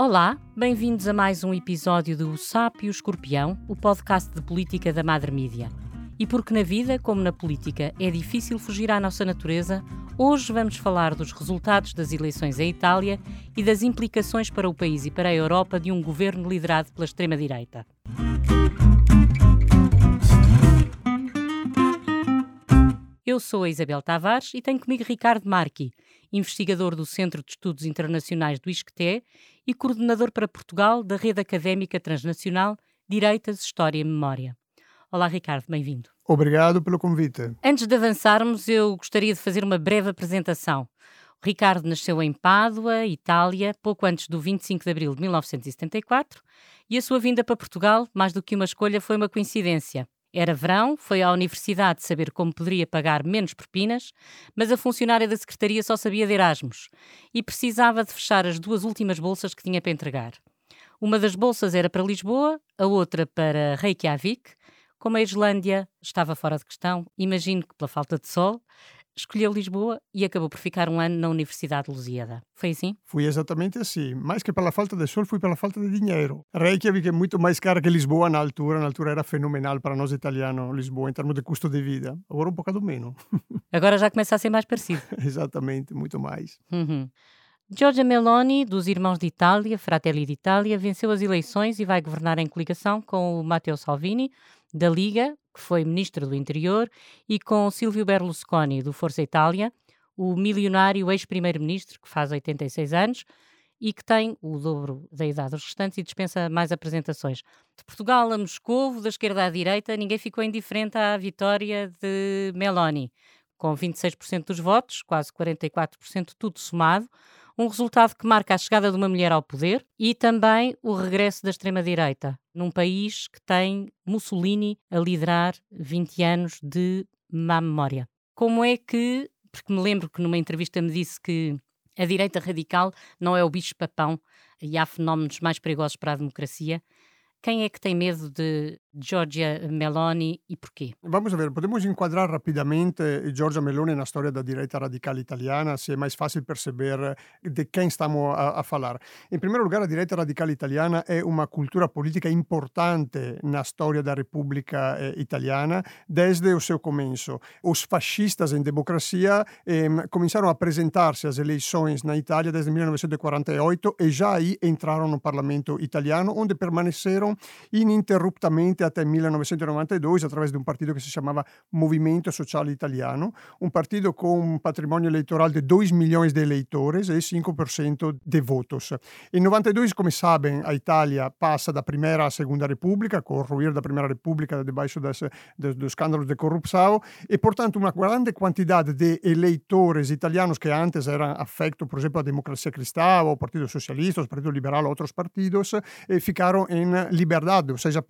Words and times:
Olá, 0.00 0.38
bem-vindos 0.56 1.08
a 1.08 1.12
mais 1.12 1.42
um 1.42 1.52
episódio 1.52 2.16
do 2.16 2.36
Sapo 2.36 2.86
o 2.86 2.88
Escorpião, 2.88 3.58
o 3.66 3.74
podcast 3.74 4.32
de 4.32 4.40
política 4.40 4.92
da 4.92 5.02
Madre 5.02 5.32
Mídia. 5.32 5.68
E 6.16 6.24
porque 6.24 6.54
na 6.54 6.62
vida, 6.62 7.00
como 7.00 7.20
na 7.20 7.32
política, 7.32 7.92
é 7.98 8.08
difícil 8.08 8.60
fugir 8.60 8.92
à 8.92 9.00
nossa 9.00 9.24
natureza, 9.24 9.84
hoje 10.16 10.52
vamos 10.52 10.76
falar 10.76 11.16
dos 11.16 11.32
resultados 11.32 11.94
das 11.94 12.12
eleições 12.12 12.60
em 12.60 12.70
Itália 12.70 13.18
e 13.56 13.62
das 13.64 13.82
implicações 13.82 14.48
para 14.50 14.68
o 14.68 14.74
país 14.74 15.04
e 15.04 15.10
para 15.10 15.30
a 15.30 15.34
Europa 15.34 15.80
de 15.80 15.90
um 15.90 16.00
governo 16.00 16.48
liderado 16.48 16.92
pela 16.92 17.04
extrema-direita. 17.04 17.84
Eu 23.26 23.40
sou 23.40 23.64
a 23.64 23.68
Isabel 23.68 24.00
Tavares 24.00 24.54
e 24.54 24.62
tenho 24.62 24.78
comigo 24.78 25.02
Ricardo 25.02 25.50
Marchi, 25.50 25.90
investigador 26.32 26.94
do 26.94 27.06
Centro 27.06 27.42
de 27.42 27.52
Estudos 27.52 27.84
Internacionais 27.84 28.58
do 28.58 28.70
ISCTE 28.70 29.22
e 29.66 29.74
coordenador 29.74 30.30
para 30.30 30.48
Portugal 30.48 31.02
da 31.02 31.16
Rede 31.16 31.40
Académica 31.40 31.98
Transnacional 31.98 32.76
Direitas, 33.08 33.60
História 33.60 33.98
e 33.98 34.04
Memória. 34.04 34.56
Olá, 35.10 35.26
Ricardo, 35.26 35.64
bem-vindo. 35.68 36.10
Obrigado 36.26 36.82
pelo 36.82 36.98
convite. 36.98 37.54
Antes 37.64 37.86
de 37.86 37.94
avançarmos, 37.94 38.68
eu 38.68 38.94
gostaria 38.96 39.32
de 39.32 39.40
fazer 39.40 39.64
uma 39.64 39.78
breve 39.78 40.10
apresentação. 40.10 40.86
O 41.42 41.46
Ricardo 41.46 41.88
nasceu 41.88 42.22
em 42.22 42.32
Pádua, 42.32 43.06
Itália, 43.06 43.74
pouco 43.82 44.04
antes 44.04 44.28
do 44.28 44.38
25 44.38 44.84
de 44.84 44.90
abril 44.90 45.14
de 45.14 45.22
1974, 45.22 46.42
e 46.90 46.98
a 46.98 47.02
sua 47.02 47.18
vinda 47.18 47.42
para 47.42 47.56
Portugal, 47.56 48.06
mais 48.12 48.32
do 48.32 48.42
que 48.42 48.54
uma 48.54 48.64
escolha, 48.64 49.00
foi 49.00 49.16
uma 49.16 49.28
coincidência. 49.28 50.06
Era 50.32 50.52
verão, 50.52 50.96
foi 50.96 51.22
à 51.22 51.32
universidade 51.32 52.02
saber 52.02 52.30
como 52.30 52.54
poderia 52.54 52.86
pagar 52.86 53.24
menos 53.24 53.54
propinas, 53.54 54.12
mas 54.54 54.70
a 54.70 54.76
funcionária 54.76 55.26
da 55.26 55.36
secretaria 55.36 55.82
só 55.82 55.96
sabia 55.96 56.26
de 56.26 56.34
Erasmus 56.34 56.88
e 57.32 57.42
precisava 57.42 58.04
de 58.04 58.12
fechar 58.12 58.46
as 58.46 58.58
duas 58.58 58.84
últimas 58.84 59.18
bolsas 59.18 59.54
que 59.54 59.62
tinha 59.62 59.80
para 59.80 59.90
entregar. 59.90 60.32
Uma 61.00 61.18
das 61.18 61.34
bolsas 61.34 61.74
era 61.74 61.88
para 61.88 62.02
Lisboa, 62.02 62.60
a 62.76 62.86
outra 62.86 63.26
para 63.26 63.76
Reykjavik. 63.76 64.50
Como 64.98 65.16
a 65.16 65.22
Islândia 65.22 65.88
estava 66.02 66.34
fora 66.34 66.58
de 66.58 66.64
questão, 66.64 67.06
imagino 67.16 67.62
que 67.62 67.74
pela 67.76 67.86
falta 67.86 68.18
de 68.18 68.26
sol, 68.26 68.60
escolheu 69.18 69.52
Lisboa 69.52 69.98
e 70.14 70.24
acabou 70.24 70.48
por 70.48 70.58
ficar 70.58 70.88
um 70.88 71.00
ano 71.00 71.16
na 71.16 71.28
Universidade 71.28 71.88
de 71.88 71.94
Lusíada. 71.94 72.42
Foi 72.54 72.70
assim? 72.70 72.96
Foi 73.04 73.24
exatamente 73.24 73.78
assim. 73.78 74.14
Mais 74.14 74.42
que 74.42 74.52
pela 74.52 74.72
falta 74.72 74.96
de 74.96 75.06
sol, 75.06 75.26
foi 75.26 75.38
pela 75.38 75.56
falta 75.56 75.80
de 75.80 75.98
dinheiro. 75.98 76.42
Reykjavik 76.54 77.08
é 77.08 77.12
muito 77.12 77.38
mais 77.38 77.58
cara 77.60 77.80
que 77.80 77.88
Lisboa 77.88 78.30
na 78.30 78.38
altura. 78.38 78.78
Na 78.78 78.86
altura 78.86 79.10
era 79.10 79.24
fenomenal 79.24 79.80
para 79.80 79.96
nós 79.96 80.12
italianos, 80.12 80.74
Lisboa, 80.74 81.10
em 81.10 81.12
termos 81.12 81.34
de 81.34 81.42
custo 81.42 81.68
de 81.68 81.82
vida. 81.82 82.18
Agora 82.30 82.48
um 82.48 82.52
bocado 82.52 82.80
menos. 82.80 83.14
Agora 83.72 83.98
já 83.98 84.10
começa 84.10 84.34
a 84.34 84.38
ser 84.38 84.50
mais 84.50 84.64
parecido. 84.64 85.02
exatamente, 85.24 85.92
muito 85.94 86.18
mais. 86.18 86.58
Uhum. 86.72 87.08
Giorgia 87.70 88.02
Meloni, 88.02 88.64
dos 88.64 88.88
Irmãos 88.88 89.18
de 89.18 89.26
Itália, 89.26 89.78
Fratelli 89.78 90.24
d'Italia, 90.24 90.78
venceu 90.78 91.10
as 91.10 91.20
eleições 91.20 91.78
e 91.78 91.84
vai 91.84 92.00
governar 92.00 92.38
em 92.38 92.46
coligação 92.46 93.02
com 93.02 93.38
o 93.38 93.44
Matteo 93.44 93.76
Salvini, 93.76 94.30
da 94.72 94.88
Liga, 94.88 95.36
que 95.54 95.60
foi 95.60 95.84
ministro 95.84 96.26
do 96.26 96.34
Interior, 96.34 96.90
e 97.28 97.38
com 97.38 97.70
Silvio 97.70 98.04
Berlusconi, 98.04 98.82
do 98.82 98.92
Força 98.92 99.22
Itália, 99.22 99.72
o 100.16 100.36
milionário 100.36 101.10
ex-primeiro-ministro, 101.10 102.00
que 102.00 102.08
faz 102.08 102.32
86 102.32 102.92
anos 102.92 103.24
e 103.80 103.92
que 103.92 104.04
tem 104.04 104.36
o 104.42 104.58
dobro 104.58 105.08
da 105.12 105.24
idade 105.24 105.50
dos 105.50 105.64
restantes 105.64 105.98
e 105.98 106.02
dispensa 106.02 106.48
mais 106.48 106.72
apresentações. 106.72 107.38
De 107.76 107.84
Portugal 107.86 108.32
a 108.32 108.36
Moscou, 108.36 109.00
da 109.00 109.08
esquerda 109.08 109.44
à 109.44 109.50
direita, 109.50 109.96
ninguém 109.96 110.18
ficou 110.18 110.42
indiferente 110.42 110.98
à 110.98 111.16
vitória 111.16 111.94
de 112.00 112.52
Meloni, 112.56 113.12
com 113.56 113.74
26% 113.74 114.46
dos 114.46 114.58
votos, 114.58 115.02
quase 115.02 115.32
44% 115.32 116.32
tudo 116.36 116.58
somado, 116.58 117.08
um 117.58 117.66
resultado 117.66 118.14
que 118.14 118.24
marca 118.24 118.54
a 118.54 118.58
chegada 118.58 118.88
de 118.88 118.96
uma 118.96 119.08
mulher 119.08 119.32
ao 119.32 119.42
poder 119.42 119.84
e 119.98 120.14
também 120.14 120.76
o 120.80 120.94
regresso 120.94 121.42
da 121.42 121.50
extrema-direita, 121.50 122.38
num 122.54 122.70
país 122.70 123.26
que 123.26 123.40
tem 123.42 123.88
Mussolini 124.06 124.78
a 124.88 124.98
liderar 125.00 125.56
20 125.72 126.22
anos 126.22 126.60
de 126.62 127.04
má 127.30 127.60
memória. 127.60 128.08
Como 128.32 128.64
é 128.64 128.76
que, 128.76 129.28
porque 129.50 129.72
me 129.72 129.80
lembro 129.80 130.08
que 130.08 130.22
numa 130.22 130.38
entrevista 130.38 130.80
me 130.80 130.92
disse 130.92 131.20
que 131.20 131.56
a 131.98 132.06
direita 132.06 132.38
radical 132.38 132.92
não 133.18 133.36
é 133.36 133.42
o 133.42 133.50
bicho-papão 133.50 134.20
e 134.62 134.78
há 134.78 134.86
fenómenos 134.86 135.40
mais 135.40 135.58
perigosos 135.58 135.96
para 135.96 136.12
a 136.12 136.16
democracia, 136.16 136.80
quem 137.42 137.64
é 137.64 137.68
que 137.68 137.80
tem 137.80 137.94
medo 137.94 138.30
de 138.30 138.80
Giorgia 138.94 139.60
Meloni 139.70 140.40
e 140.48 140.56
porquê? 140.56 140.92
Vamos 141.02 141.32
ver, 141.32 141.50
podemos 141.50 141.84
enquadrar 141.84 142.30
rapidamente 142.30 143.02
Giorgia 143.34 143.60
Meloni 143.60 143.94
na 143.94 144.04
storia 144.04 144.32
da 144.32 144.42
direita 144.42 144.78
radical 144.78 145.18
italiana, 145.18 145.76
se 145.76 145.92
é 145.92 145.96
mais 145.96 146.14
fácil 146.14 146.42
perceber 146.42 146.98
de 147.42 147.64
quem 147.66 147.88
estamos 147.88 148.34
a, 148.34 148.60
a 148.60 148.62
falar. 148.62 148.98
Em 149.30 149.38
primeiro 149.38 149.64
lugar, 149.64 149.82
a 149.82 149.86
direita 149.86 150.16
radical 150.16 150.48
italiana 150.50 151.04
é 151.06 151.22
uma 151.24 151.46
cultura 151.46 151.88
política 151.88 152.28
importante 152.28 153.38
na 153.42 153.62
storia 153.62 154.02
da 154.02 154.14
República 154.14 154.96
eh, 154.98 155.14
Italiana 155.16 155.82
desde 156.08 156.52
o 156.54 156.60
seu 156.60 156.78
começo. 156.78 157.38
Os 157.62 157.82
fascistas 157.82 158.52
em 158.52 158.62
democracia 158.62 159.44
eh, 159.66 159.88
começaram 160.10 160.48
a 160.48 160.52
apresentar-se 160.52 161.26
às 161.26 161.38
eleições 161.38 162.02
na 162.02 162.16
Itália 162.16 162.50
desde 162.50 162.70
1948 162.70 163.96
e 164.00 164.10
já 164.10 164.34
aí 164.34 164.56
entraram 164.62 165.08
no 165.08 165.20
parlamento 165.20 165.78
italiano, 165.80 166.32
onde 166.36 166.54
permaneceram 166.54 167.36
ininterruptamente 167.72 168.77
até 168.84 169.04
1992 169.04 170.24
attraverso 170.24 170.52
di 170.52 170.58
un 170.58 170.64
partito 170.64 170.92
che 170.92 171.00
si 171.00 171.10
chiamava 171.10 171.44
Movimento 171.70 172.30
Sociale 172.30 172.70
Italiano, 172.70 173.32
un 173.60 173.70
partito 173.70 174.12
con 174.12 174.38
un 174.38 174.60
patrimonio 174.60 175.08
elettoral 175.08 175.50
de 175.50 175.62
2 175.62 175.92
milhões 175.92 176.32
de 176.32 176.42
eleitores 176.42 177.08
e 177.08 177.18
5% 177.18 178.18
de 178.24 178.40
votos. 178.40 178.94
Em 179.32 179.40
92, 179.40 179.92
como 179.92 180.10
sabem, 180.10 180.62
a 180.64 180.74
Itália 180.74 181.30
passa 181.30 181.72
da 181.72 181.82
Primeira 181.82 182.26
à 182.26 182.30
Segunda 182.30 182.66
República, 182.66 183.22
com 183.22 183.38
o 183.38 183.42
ruir 183.42 183.72
da 183.72 183.80
Primeira 183.80 184.08
República 184.08 184.64
debaixo 184.64 185.00
dos 185.00 185.20
escândalos 185.82 186.26
de 186.26 186.34
corrupção, 186.34 187.00
e, 187.28 187.38
portanto, 187.38 187.76
uma 187.76 187.90
grande 187.90 188.32
quantidade 188.32 188.92
de 188.92 189.20
eleitores 189.22 190.10
italianos 190.10 190.58
que 190.58 190.70
antes 190.70 191.06
eram 191.06 191.32
afecto, 191.38 191.86
por 191.86 191.98
exemplo, 191.98 192.20
à 192.20 192.22
democracia 192.22 192.70
cristã, 192.70 193.02
ao 193.02 193.36
Partido 193.36 193.68
Socialista, 193.68 194.20
ao 194.20 194.26
Partido 194.26 194.50
Liberal, 194.50 194.84
a 194.84 194.88
outros 194.88 195.12
partidos, 195.12 195.72
eh, 195.74 196.20
ficaram 196.20 196.66
em 196.68 196.86
liberdade, 197.10 197.72
ou 197.72 197.78
seja, 197.78 198.02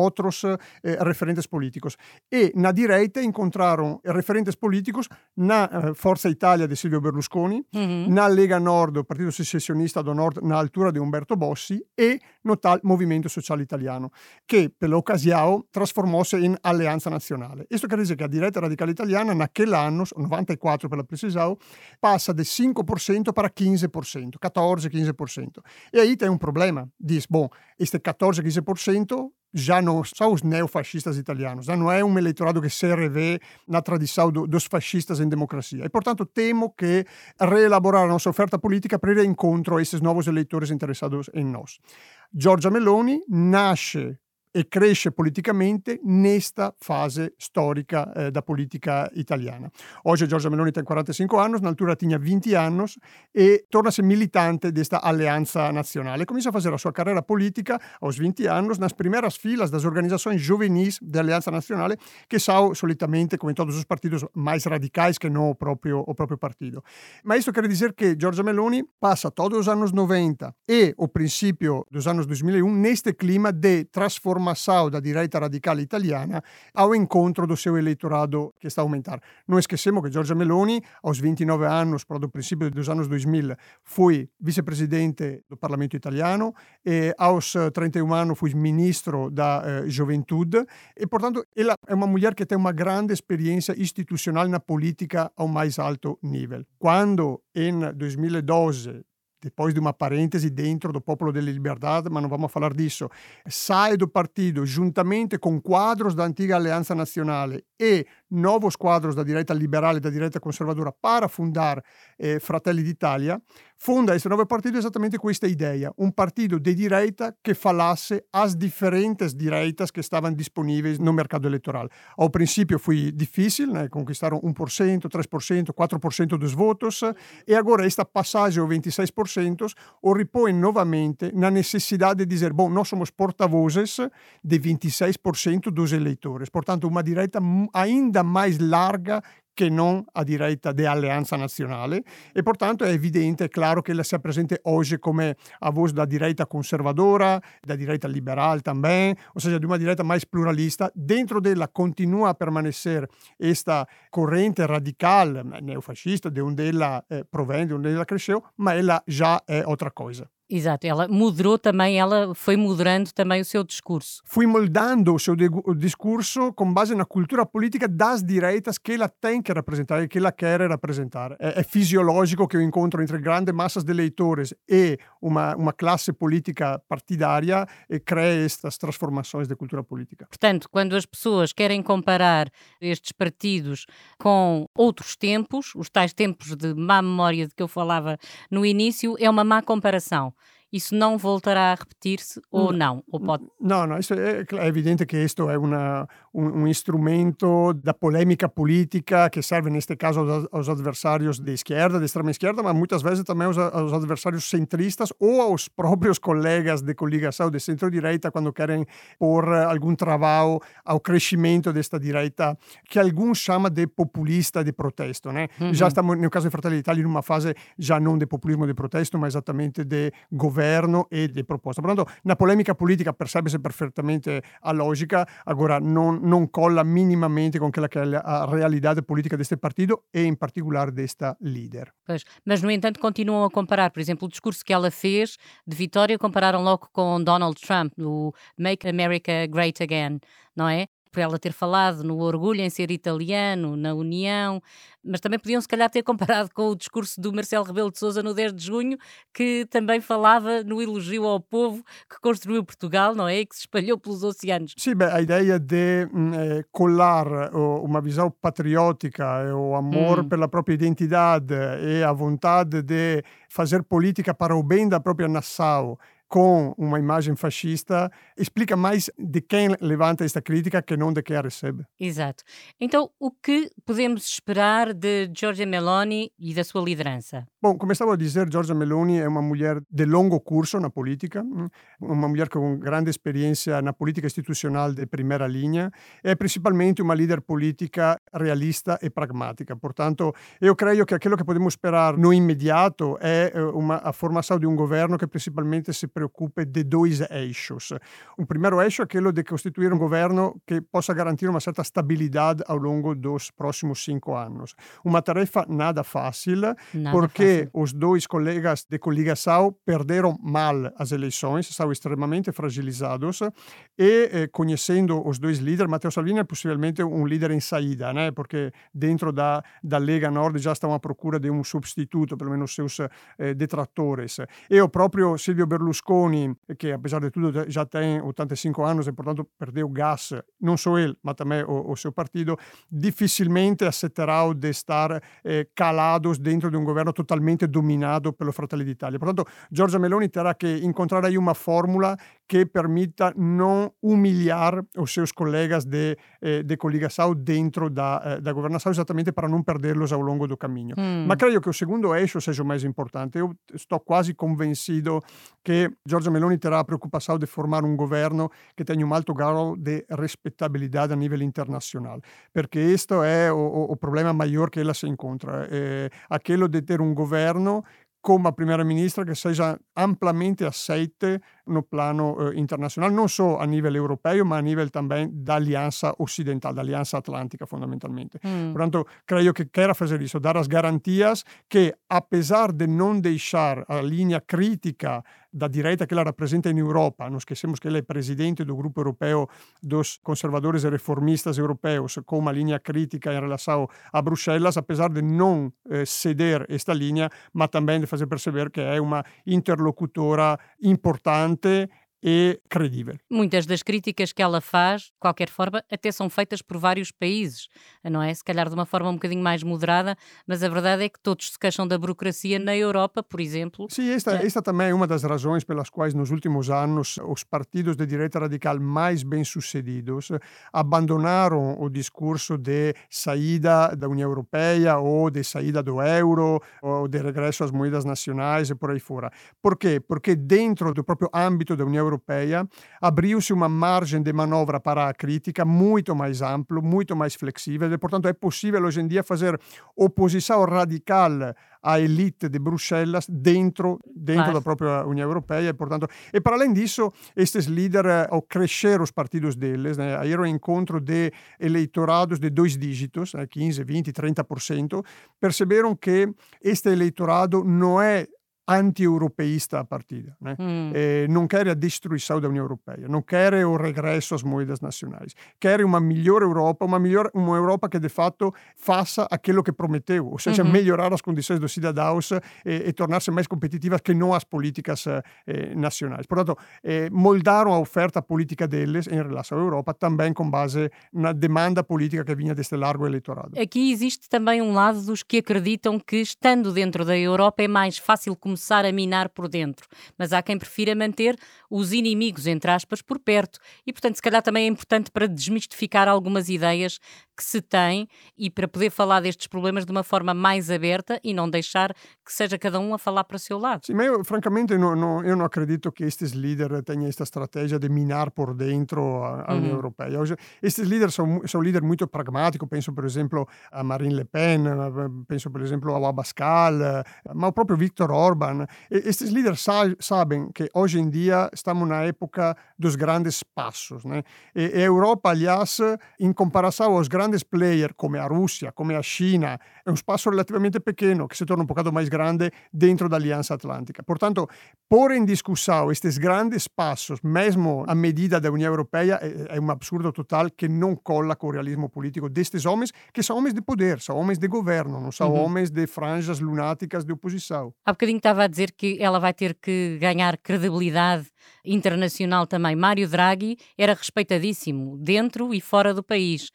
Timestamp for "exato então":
271.98-273.10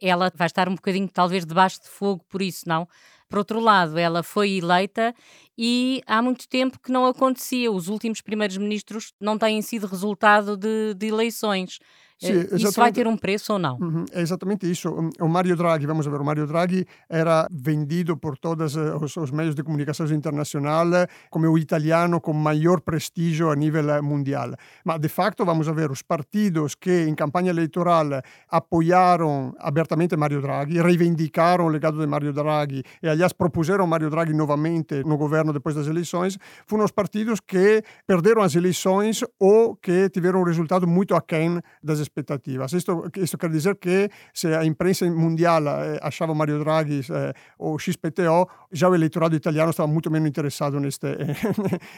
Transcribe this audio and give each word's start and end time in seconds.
ela 0.00 0.30
vai 0.34 0.46
estar 0.46 0.68
um 0.68 0.74
bocadinho, 0.74 1.08
talvez, 1.08 1.44
debaixo 1.46 1.80
de 1.82 1.88
fogo 1.88 2.24
por 2.28 2.42
isso, 2.42 2.68
não? 2.68 2.88
Por 3.28 3.38
outro 3.38 3.60
lado, 3.60 3.98
ela 3.98 4.22
foi 4.22 4.58
eleita 4.58 5.14
e 5.56 6.02
há 6.06 6.20
muito 6.20 6.48
tempo 6.48 6.78
que 6.80 6.92
não 6.92 7.06
acontecia. 7.06 7.70
Os 7.70 7.88
últimos 7.88 8.20
primeiros 8.20 8.56
ministros 8.56 9.12
não 9.20 9.38
têm 9.38 9.60
sido 9.62 9.86
resultado 9.86 10.56
de, 10.56 10.94
de 10.94 11.06
eleições. 11.06 11.78
Sim, 12.18 12.46
isso 12.52 12.80
vai 12.80 12.92
ter 12.92 13.06
um 13.06 13.16
preço 13.16 13.52
ou 13.52 13.58
não? 13.58 13.76
Uhum, 13.76 14.04
é 14.12 14.22
exatamente 14.22 14.70
isso. 14.70 14.88
O 15.20 15.28
Mário 15.28 15.56
Draghi, 15.56 15.84
vamos 15.84 16.06
ver, 16.06 16.20
o 16.20 16.24
Mário 16.24 16.46
Draghi 16.46 16.86
era 17.08 17.46
vendido 17.50 18.16
por 18.16 18.38
todos 18.38 18.76
eh, 18.76 18.94
os, 18.94 19.16
os 19.16 19.30
meios 19.30 19.54
de 19.54 19.62
comunicação 19.62 20.06
internacional 20.06 20.86
como 21.28 21.48
o 21.48 21.58
italiano 21.58 22.20
com 22.20 22.32
maior 22.32 22.80
prestígio 22.80 23.50
a 23.50 23.56
nível 23.56 24.02
mundial. 24.02 24.52
Mas, 24.84 25.00
de 25.00 25.08
facto, 25.08 25.44
vamos 25.44 25.66
ver, 25.66 25.90
os 25.90 26.02
partidos 26.02 26.74
que 26.74 27.04
em 27.04 27.14
campanha 27.14 27.50
eleitoral 27.50 28.06
apoiaram 28.48 29.54
abertamente 29.58 30.16
Mário 30.16 30.40
Draghi, 30.40 30.80
reivindicaram 30.80 31.66
o 31.66 31.68
legado 31.68 31.98
de 31.98 32.06
Mário 32.06 32.32
Draghi 32.32 32.82
e, 33.02 33.08
aliás, 33.08 33.32
propuseram 33.32 33.86
Mário 33.86 34.08
Draghi 34.08 34.32
novamente 34.32 35.02
no 35.04 35.18
governo 35.18 35.43
depois 35.52 35.74
das 35.74 35.86
eleições, 35.86 36.38
foram 36.66 36.84
os 36.84 36.90
partidos 36.90 37.40
que 37.40 37.82
perderam 38.06 38.42
as 38.42 38.54
eleições 38.54 39.24
ou 39.38 39.76
que 39.76 40.08
tiveram 40.10 40.40
um 40.40 40.44
resultado 40.44 40.86
muito 40.86 41.14
aquém 41.14 41.60
das 41.82 41.98
expectativas. 41.98 42.72
Isto, 42.72 43.10
isto 43.16 43.38
quer 43.38 43.50
dizer 43.50 43.76
que 43.76 44.08
se 44.32 44.48
a 44.48 44.64
imprensa 44.64 45.04
mundial 45.10 45.66
eh, 45.66 45.98
achava 46.02 46.34
Mario 46.34 46.58
Draghi 46.58 47.00
eh, 47.10 47.32
o 47.58 47.78
XPTO, 47.78 48.48
já 48.72 48.88
o 48.88 48.94
eleitorado 48.94 49.36
italiano 49.36 49.70
estava 49.70 49.86
muito 49.86 50.10
menos 50.10 50.28
interessado 50.28 50.78
neste, 50.80 51.06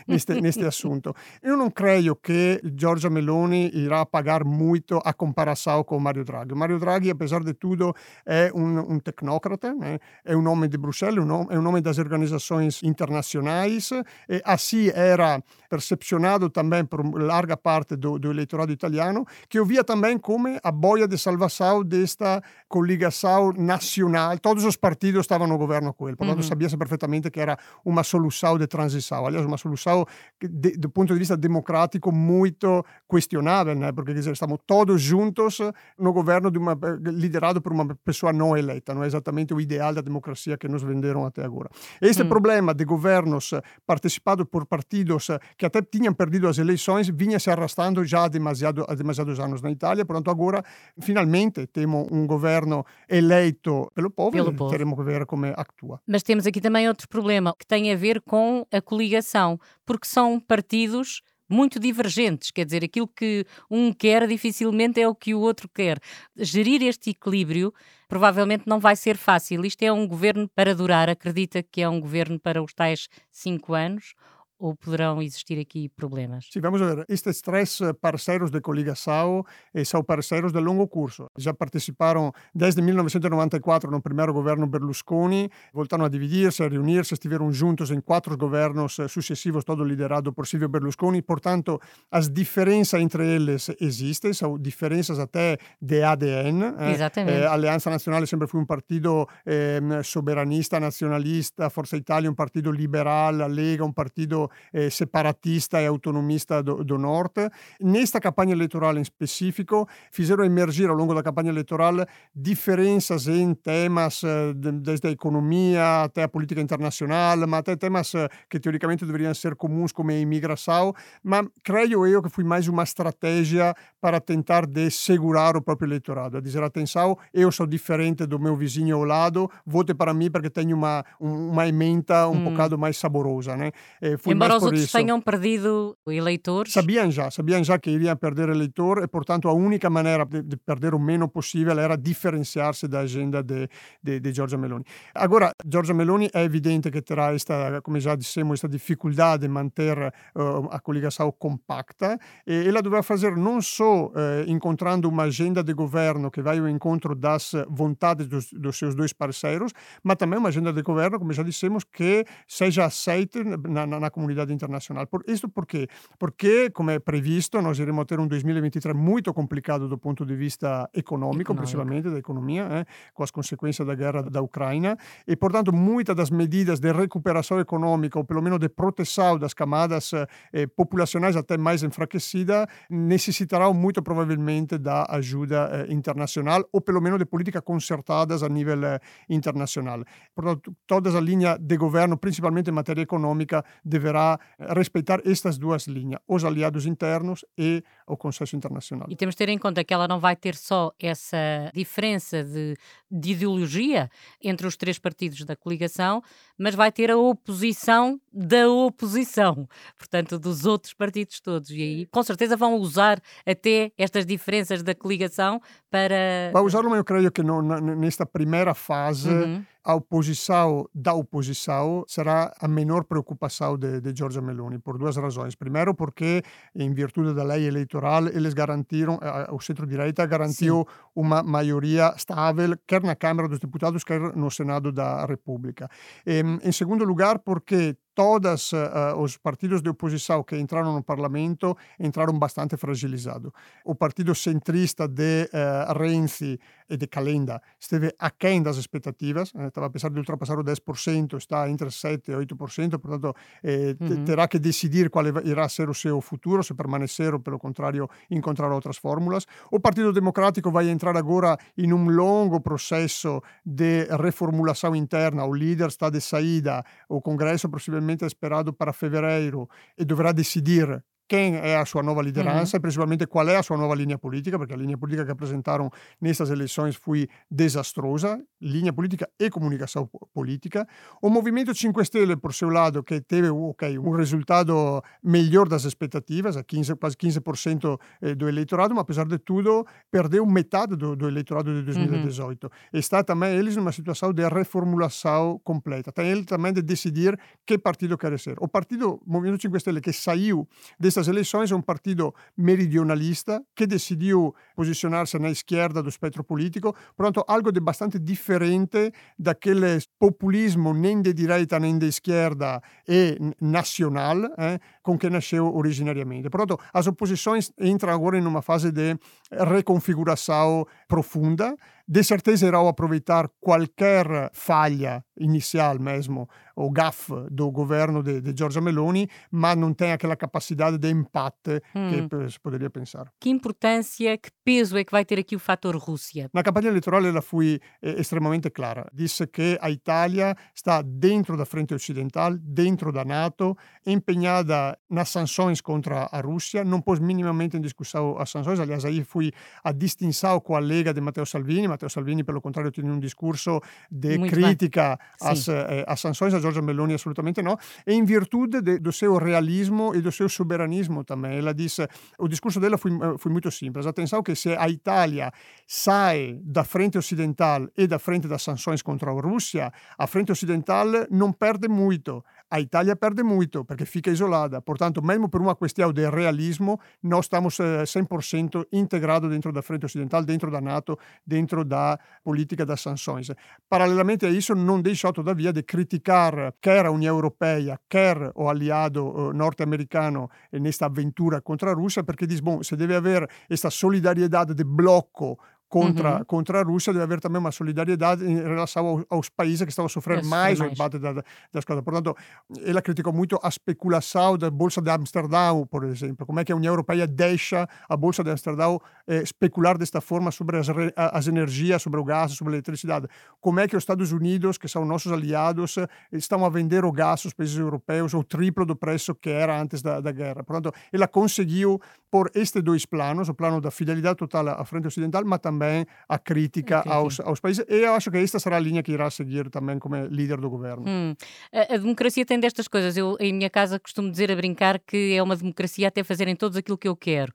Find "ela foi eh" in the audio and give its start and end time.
337.24-338.20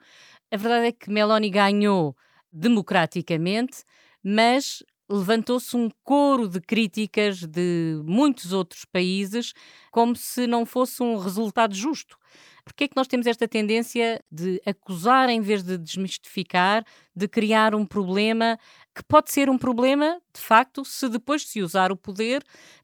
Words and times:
A 0.52 0.58
verdade 0.58 0.88
é 0.88 0.92
que 0.92 1.10
Meloni 1.10 1.50
ganhou 1.50 2.16
democraticamente, 2.52 3.84
mas 4.24 4.84
levantou-se 5.10 5.76
um 5.76 5.90
coro 6.04 6.48
de 6.48 6.62
críticas 6.62 7.46
de 7.46 8.02
muitos 8.06 8.54
outros 8.54 8.86
países 8.86 9.54
como 9.92 10.16
se 10.16 10.48
não 10.48 10.66
fosse 10.66 11.02
um 11.04 11.18
resultado 11.18 11.74
justo. 11.74 12.18
Porquê 12.64 12.86
é 12.86 12.88
que 12.88 12.96
nós 12.96 13.08
temos 13.08 13.28
esta 13.28 13.48
tendência 13.48 14.24
de 14.32 14.62
acusar 14.66 15.30
em 15.30 15.42
vez 15.42 15.64
de 15.64 15.78
desmistificar, 15.78 16.84
de 17.16 17.28
criar 17.28 17.76
um 17.76 17.86
problema 17.86 18.58
que 18.96 19.04
pode 19.04 19.32
ser 19.32 19.50
um 19.50 19.58
problema, 19.58 20.20
de 20.34 20.42
facto, 20.42 20.84
se 20.84 21.08
depois 21.10 21.48
se 21.48 21.62
usar 21.62 21.92
o 21.92 21.96
poder 21.96 22.44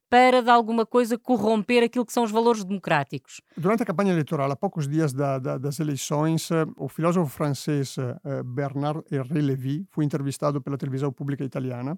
para, 0.10 0.42
de 0.42 0.50
alguma 0.50 0.86
coisa, 0.86 1.18
corromper 1.18 1.84
aquilo 1.84 2.06
que 2.06 2.14
são 2.14 2.24
os 2.24 2.32
valores 2.32 2.64
democráticos. 2.64 3.42
Durante 3.58 3.84
a 3.84 3.86
campanha 3.86 4.14
eleitoral, 4.14 4.50
há 4.52 4.56
poucos 4.56 4.88
dias 4.88 5.12
da, 5.12 5.38
da, 5.38 5.58
das 5.58 5.80
eleições, 5.80 6.50
eh, 6.50 6.66
o 6.78 6.88
filósofo 6.88 7.30
francês 7.30 7.98
eh, 7.98 8.44
Bernard 8.44 9.04
Henri 9.12 9.42
Lévy 9.42 9.86
foi 9.90 10.06
entrevistado 10.06 10.62
pela 10.62 10.78
televisão 10.78 11.12
pública 11.12 11.44
italiana 11.44 11.98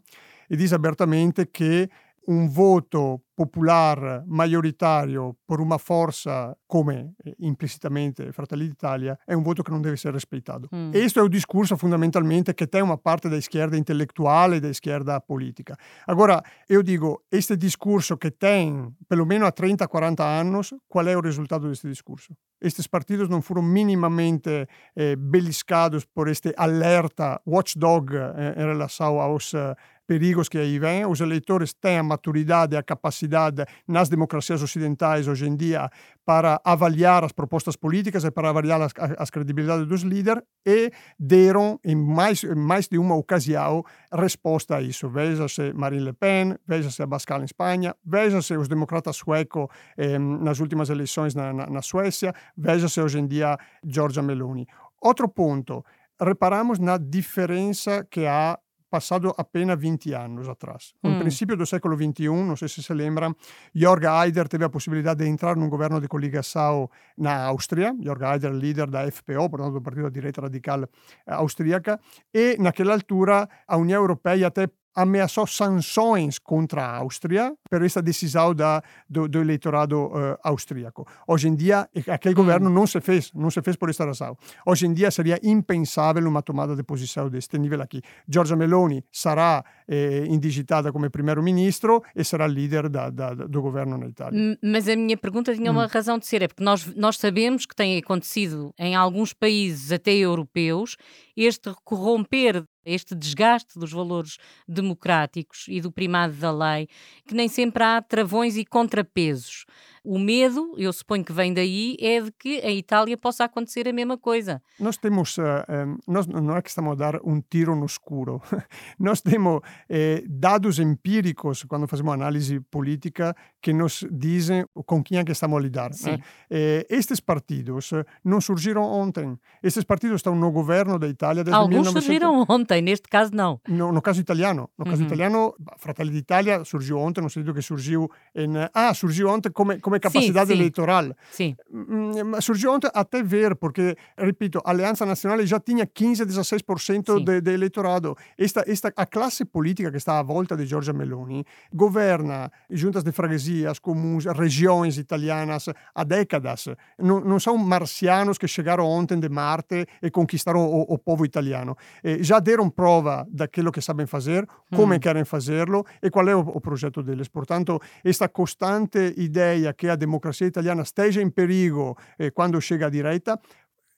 e 0.49 0.57
diz 0.57 0.73
abertamente 0.73 1.45
que 1.45 1.87
un 2.29 2.47
voto 2.49 3.23
popolare 3.33 4.23
maggioritario 4.27 5.37
per 5.45 5.59
una 5.59 5.77
forza 5.77 6.55
come 6.65 7.15
eh, 7.23 7.33
implicitamente 7.39 8.31
Fratelli 8.31 8.67
d'Italia 8.67 9.17
è 9.25 9.33
un 9.33 9.43
voto 9.43 9.61
che 9.61 9.71
non 9.71 9.81
deve 9.81 9.95
essere 9.95 10.13
rispettato. 10.13 10.67
Mm. 10.75 10.91
Questo 10.91 11.19
è 11.19 11.23
un 11.23 11.29
discorso 11.29 11.75
fondamentalmente 11.75 12.53
che 12.53 12.67
tem 12.67 12.83
una 12.83 12.97
parte 12.97 13.29
da 13.29 13.39
schierda 13.39 13.75
intellettuale 13.75 14.57
e 14.57 14.59
da 14.59 14.73
schierda 14.73 15.19
politica. 15.21 15.77
Allora, 16.05 16.41
io 16.67 16.81
dico, 16.81 17.23
questo 17.27 17.55
discorso 17.55 18.17
che 18.17 18.35
tem 18.37 18.93
perlomeno 19.07 19.45
a 19.45 19.53
30-40 19.55 20.21
anni, 20.21 20.59
qual 20.85 21.05
è 21.05 21.11
il 21.11 21.21
risultato 21.21 21.61
di 21.61 21.67
questo 21.67 21.87
discorso? 21.87 22.33
Questi 22.57 22.83
partiti 22.89 23.25
non 23.27 23.41
furono 23.41 23.67
minimamente 23.67 24.67
eh, 24.93 25.15
belliscados 25.15 26.05
por 26.05 26.27
este 26.27 26.51
alerta 26.53 27.41
watchdog 27.45 28.13
eh, 28.13 28.47
in 28.47 28.65
relazione 28.65 29.35
eh, 29.53 29.75
perigos 30.09 30.49
que 30.49 30.57
aí 30.57 30.79
vêm. 30.79 31.05
Os 31.05 31.21
eleitores 31.21 31.71
têm 31.71 31.99
a 31.99 32.03
maturidade 32.03 32.73
e 32.73 32.77
a 32.77 32.81
capacidade 32.81 33.63
nas 33.87 34.09
democracias 34.09 34.63
ocidentais 34.63 35.27
hoje 35.27 35.47
em 35.47 35.55
dia 35.55 35.87
para 36.25 36.59
avaliar 36.65 37.23
as 37.23 37.31
propostas 37.31 37.75
políticas 37.75 38.23
e 38.23 38.31
para 38.31 38.49
avaliar 38.49 38.81
as, 38.81 38.91
as 38.97 39.29
credibilidades 39.29 39.85
dos 39.85 40.01
líderes 40.01 40.41
e 40.65 40.91
deram 41.19 41.79
em 41.85 41.95
mais, 41.95 42.43
em 42.43 42.55
mais 42.55 42.87
de 42.87 42.97
uma 42.97 43.13
ocasião 43.13 43.83
resposta 44.11 44.77
a 44.77 44.81
isso. 44.81 45.07
Veja-se 45.07 45.73
Marine 45.73 46.05
Le 46.05 46.13
Pen, 46.13 46.55
veja-se 46.67 47.03
Abascal 47.03 47.41
em 47.41 47.45
Espanha, 47.45 47.95
veja-se 48.03 48.57
os 48.57 48.67
democratas 48.67 49.15
suecos 49.15 49.67
eh, 49.95 50.17
nas 50.17 50.59
últimas 50.59 50.89
eleições 50.89 51.35
na, 51.35 51.53
na, 51.53 51.67
na 51.67 51.81
Suécia, 51.83 52.33
veja-se 52.57 52.99
hoje 52.99 53.19
em 53.19 53.27
dia 53.27 53.55
Giorgia 53.85 54.23
Meloni. 54.23 54.65
Outro 54.99 55.29
ponto, 55.29 55.85
reparamos 56.19 56.79
na 56.79 56.97
diferença 56.97 58.03
que 58.09 58.25
há 58.25 58.57
passado 58.89 59.33
apenas 59.37 59.79
20 59.79 60.13
anos 60.13 60.49
atrás. 60.49 60.93
Mm. 61.03 61.19
princípio 61.19 61.55
do 61.55 61.65
século 61.65 61.95
XXI, 61.95 62.29
não 62.29 62.55
sei 62.55 62.67
se 62.67 62.81
se 62.81 62.93
lembram, 62.93 63.35
Jörg 63.73 64.05
Haider 64.05 64.47
teve 64.47 64.65
a 64.65 64.69
possibilidade 64.69 65.23
de 65.23 65.29
entrar 65.29 65.55
num 65.55 65.69
governo 65.69 66.01
de 66.01 66.07
coligação 66.07 66.89
na 67.17 67.45
Áustria. 67.45 67.95
Jörg 68.01 68.23
Haider, 68.23 68.51
líder 68.51 68.89
da 68.89 69.09
FPO, 69.09 69.49
portanto, 69.49 69.73
do 69.73 69.81
Partido 69.81 70.03
da 70.03 70.09
Direita 70.09 70.41
Radical 70.41 70.87
Austríaca, 71.27 71.99
e 72.33 72.57
naquela 72.59 72.93
altura 72.93 73.47
a 73.67 73.77
União 73.77 74.01
Europeia 74.01 74.47
até 74.47 74.67
ameaçou 74.95 75.45
sanções 75.47 76.39
contra 76.39 76.83
a 76.83 76.97
Áustria 76.97 77.53
por 77.69 77.81
essa 77.83 78.01
decisão 78.01 78.53
da, 78.53 78.81
do, 79.09 79.27
do 79.27 79.39
eleitorado 79.39 80.07
uh, 80.07 80.37
austríaco. 80.43 81.05
Hoje 81.27 81.47
em 81.47 81.55
dia, 81.55 81.87
aquele 82.07 82.35
governo 82.35 82.69
não 82.69 82.85
se 82.85 82.99
fez, 83.01 83.31
não 83.33 83.49
se 83.49 83.61
fez 83.61 83.75
por 83.75 83.89
essa 83.89 84.05
razão. 84.05 84.37
Hoje 84.65 84.85
em 84.85 84.93
dia 84.93 85.11
seria 85.11 85.39
impensável 85.43 86.27
uma 86.27 86.41
tomada 86.41 86.75
de 86.75 86.83
posição 86.83 87.29
deste 87.29 87.57
nível 87.57 87.81
aqui. 87.81 88.01
Giorgia 88.27 88.55
Meloni 88.55 89.03
sarà 89.11 89.63
eh, 89.87 90.25
indigitada 90.27 90.91
como 90.91 91.09
primeiro-ministro 91.09 92.03
e 92.15 92.23
será 92.23 92.47
líder 92.47 92.89
da, 92.89 93.09
da, 93.09 93.33
do 93.33 93.61
governo 93.61 93.97
na 93.97 94.07
Itália. 94.07 94.57
Mas 94.61 94.87
a 94.87 94.95
minha 94.95 95.17
pergunta 95.17 95.53
tinha 95.53 95.71
uma 95.71 95.85
hum. 95.85 95.89
razão 95.91 96.17
de 96.17 96.25
ser, 96.25 96.41
é 96.41 96.47
porque 96.47 96.63
nós, 96.63 96.85
nós 96.95 97.17
sabemos 97.17 97.65
que 97.65 97.75
tem 97.75 97.97
acontecido 97.97 98.73
em 98.77 98.95
alguns 98.95 99.33
países, 99.33 99.91
até 99.91 100.11
europeus, 100.13 100.95
este 101.43 101.73
corromper 101.83 102.65
este 102.85 103.13
desgaste 103.13 103.77
dos 103.77 103.91
valores 103.91 104.37
democráticos 104.67 105.65
e 105.67 105.79
do 105.79 105.91
primado 105.91 106.33
da 106.33 106.51
lei, 106.51 106.87
que 107.25 107.35
nem 107.35 107.47
sempre 107.47 107.83
há 107.83 108.01
travões 108.01 108.57
e 108.57 108.65
contrapesos. 108.65 109.65
O 110.03 110.17
medo, 110.17 110.73
eu 110.77 110.91
suponho 110.93 111.23
que 111.23 111.33
vem 111.33 111.53
daí, 111.53 111.97
é 111.99 112.21
de 112.21 112.31
que 112.31 112.59
a 112.61 112.71
Itália 112.71 113.17
possa 113.17 113.43
acontecer 113.43 113.87
a 113.87 113.93
mesma 113.93 114.17
coisa. 114.17 114.61
Nós 114.79 114.97
temos, 114.97 115.37
um, 115.37 115.97
nós 116.07 116.27
não 116.27 116.55
é 116.55 116.61
que 116.61 116.69
estamos 116.69 116.93
a 116.93 116.95
dar 116.95 117.19
um 117.23 117.41
tiro 117.41 117.75
no 117.75 117.85
escuro. 117.85 118.41
nós 118.99 119.21
temos 119.21 119.61
eh, 119.89 120.23
dados 120.27 120.79
empíricos, 120.79 121.63
quando 121.63 121.87
fazemos 121.87 122.13
análise 122.13 122.59
política, 122.71 123.35
que 123.61 123.73
nos 123.73 124.05
dizem 124.11 124.65
com 124.85 125.03
quem 125.03 125.17
é 125.17 125.23
que 125.23 125.31
estamos 125.31 125.57
a 125.57 125.61
lidar. 125.61 125.91
Né? 126.03 126.19
Eh, 126.49 126.85
estes 126.89 127.19
partidos 127.19 127.91
não 128.23 128.39
surgiram 128.41 128.83
ontem. 128.83 129.37
Estes 129.61 129.83
partidos 129.83 130.17
estão 130.17 130.35
no 130.35 130.51
governo 130.51 130.97
da 130.97 131.07
Itália 131.07 131.43
desde 131.43 131.57
Alguns 131.57 131.93
1900... 131.93 132.03
surgiram 132.03 132.45
ontem, 132.47 132.81
neste 132.81 133.07
caso 133.07 133.31
não. 133.33 133.59
No, 133.67 133.91
no 133.91 134.01
caso 134.01 134.19
italiano. 134.19 134.69
No 134.77 134.85
caso 134.85 135.01
uhum. 135.01 135.07
italiano, 135.07 135.55
Fratelli 135.77 136.11
d'Italia 136.11 136.63
surgiu 136.63 136.97
ontem, 136.99 137.21
no 137.21 137.29
sentido 137.29 137.53
que 137.53 137.61
surgiu 137.61 138.09
em... 138.35 138.49
Ah, 138.73 138.93
surgiu 138.93 139.29
ontem 139.29 139.51
come, 139.51 139.79
come 139.89 139.99
capacidade 139.99 140.47
sim, 140.47 140.53
eleitoral. 140.53 141.15
Sim. 141.31 141.55
Mm, 141.71 142.41
surgiu 142.41 142.73
ontem 142.73 142.89
até 142.93 143.21
ver, 143.23 143.55
porque, 143.55 143.95
repito, 144.17 144.61
a 144.63 144.71
Aliança 144.71 145.05
Nacional 145.05 145.45
já 145.45 145.59
tinha 145.59 145.85
15, 145.85 146.25
16% 146.25 147.23
de, 147.23 147.41
de 147.41 147.51
eleitorado. 147.51 148.15
Esta, 148.37 148.63
esta, 148.67 148.93
a 148.95 149.05
classe 149.05 149.45
política 149.45 149.91
que 149.91 149.97
está 149.97 150.19
à 150.19 150.23
volta 150.23 150.55
de 150.55 150.65
Giorgia 150.65 150.93
Meloni 150.93 151.45
governa 151.73 152.51
juntas 152.69 153.03
de 153.03 153.11
freguesias, 153.11 153.79
comuns, 153.79 154.25
regiões 154.25 154.97
italianas 154.97 155.65
há 155.93 156.03
décadas. 156.03 156.65
Não, 156.97 157.19
não 157.19 157.39
são 157.39 157.57
marcianos 157.57 158.37
que 158.37 158.47
chegaram 158.47 158.85
ontem 158.85 159.19
de 159.19 159.29
Marte 159.29 159.85
e 160.01 160.09
conquistaram 160.09 160.61
o, 160.61 160.81
o 160.81 160.97
povo 160.97 161.25
italiano. 161.25 161.75
Eh, 162.03 162.19
já 162.21 162.39
deram 162.39 162.69
prova 162.69 163.25
daquilo 163.29 163.71
que 163.71 163.81
sabem 163.81 164.05
fazer, 164.05 164.47
como 164.75 164.93
mm. 164.93 164.99
querem 164.99 165.25
fazerlo 165.25 165.85
e 166.01 166.09
qual 166.09 166.27
é 166.27 166.35
o, 166.35 166.39
o 166.39 166.61
projeto 166.61 167.03
deles. 167.03 167.27
Portanto, 167.27 167.79
esta 168.03 168.27
constante 168.27 169.13
ideia 169.17 169.73
che 169.79 169.89
a 169.89 169.95
democrazia 169.95 170.45
italiana 170.45 170.81
esteja 170.81 171.21
in 171.21 171.31
perigo 171.31 171.95
eh, 172.17 172.31
quando 172.31 172.59
chega 172.59 172.87
a 172.87 172.89
direita 172.89 173.39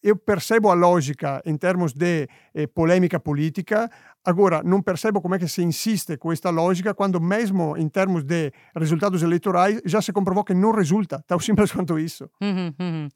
eu 0.04 0.15
percebo 0.15 0.72
a 0.72 0.74
lógica 0.74 1.41
em 1.46 1.56
termos 1.58 1.94
de 1.94 2.28
eh, 2.56 2.67
polêmica 2.67 3.20
política, 3.20 3.89
agora 4.26 4.63
não 4.63 4.82
percebo 4.82 5.22
como 5.22 5.36
é 5.36 5.39
que 5.39 5.48
se 5.48 5.62
insiste 5.62 6.17
com 6.17 6.32
esta 6.32 6.50
lógica 6.50 6.94
quando 6.94 7.22
mesmo 7.22 7.78
em 7.78 7.88
termos 7.88 8.24
de 8.24 8.52
resultados 8.76 9.22
eleitorais 9.22 9.80
já 9.86 10.02
se 10.02 10.12
comprovou 10.12 10.44
que 10.44 10.54
não 10.54 10.72
resulta, 10.72 11.24
tão 11.28 11.39
simples 11.39 11.72
quanto 11.74 12.00
isso. 12.00 12.30
Uhum, 12.41 12.74
uhum. 12.80 13.10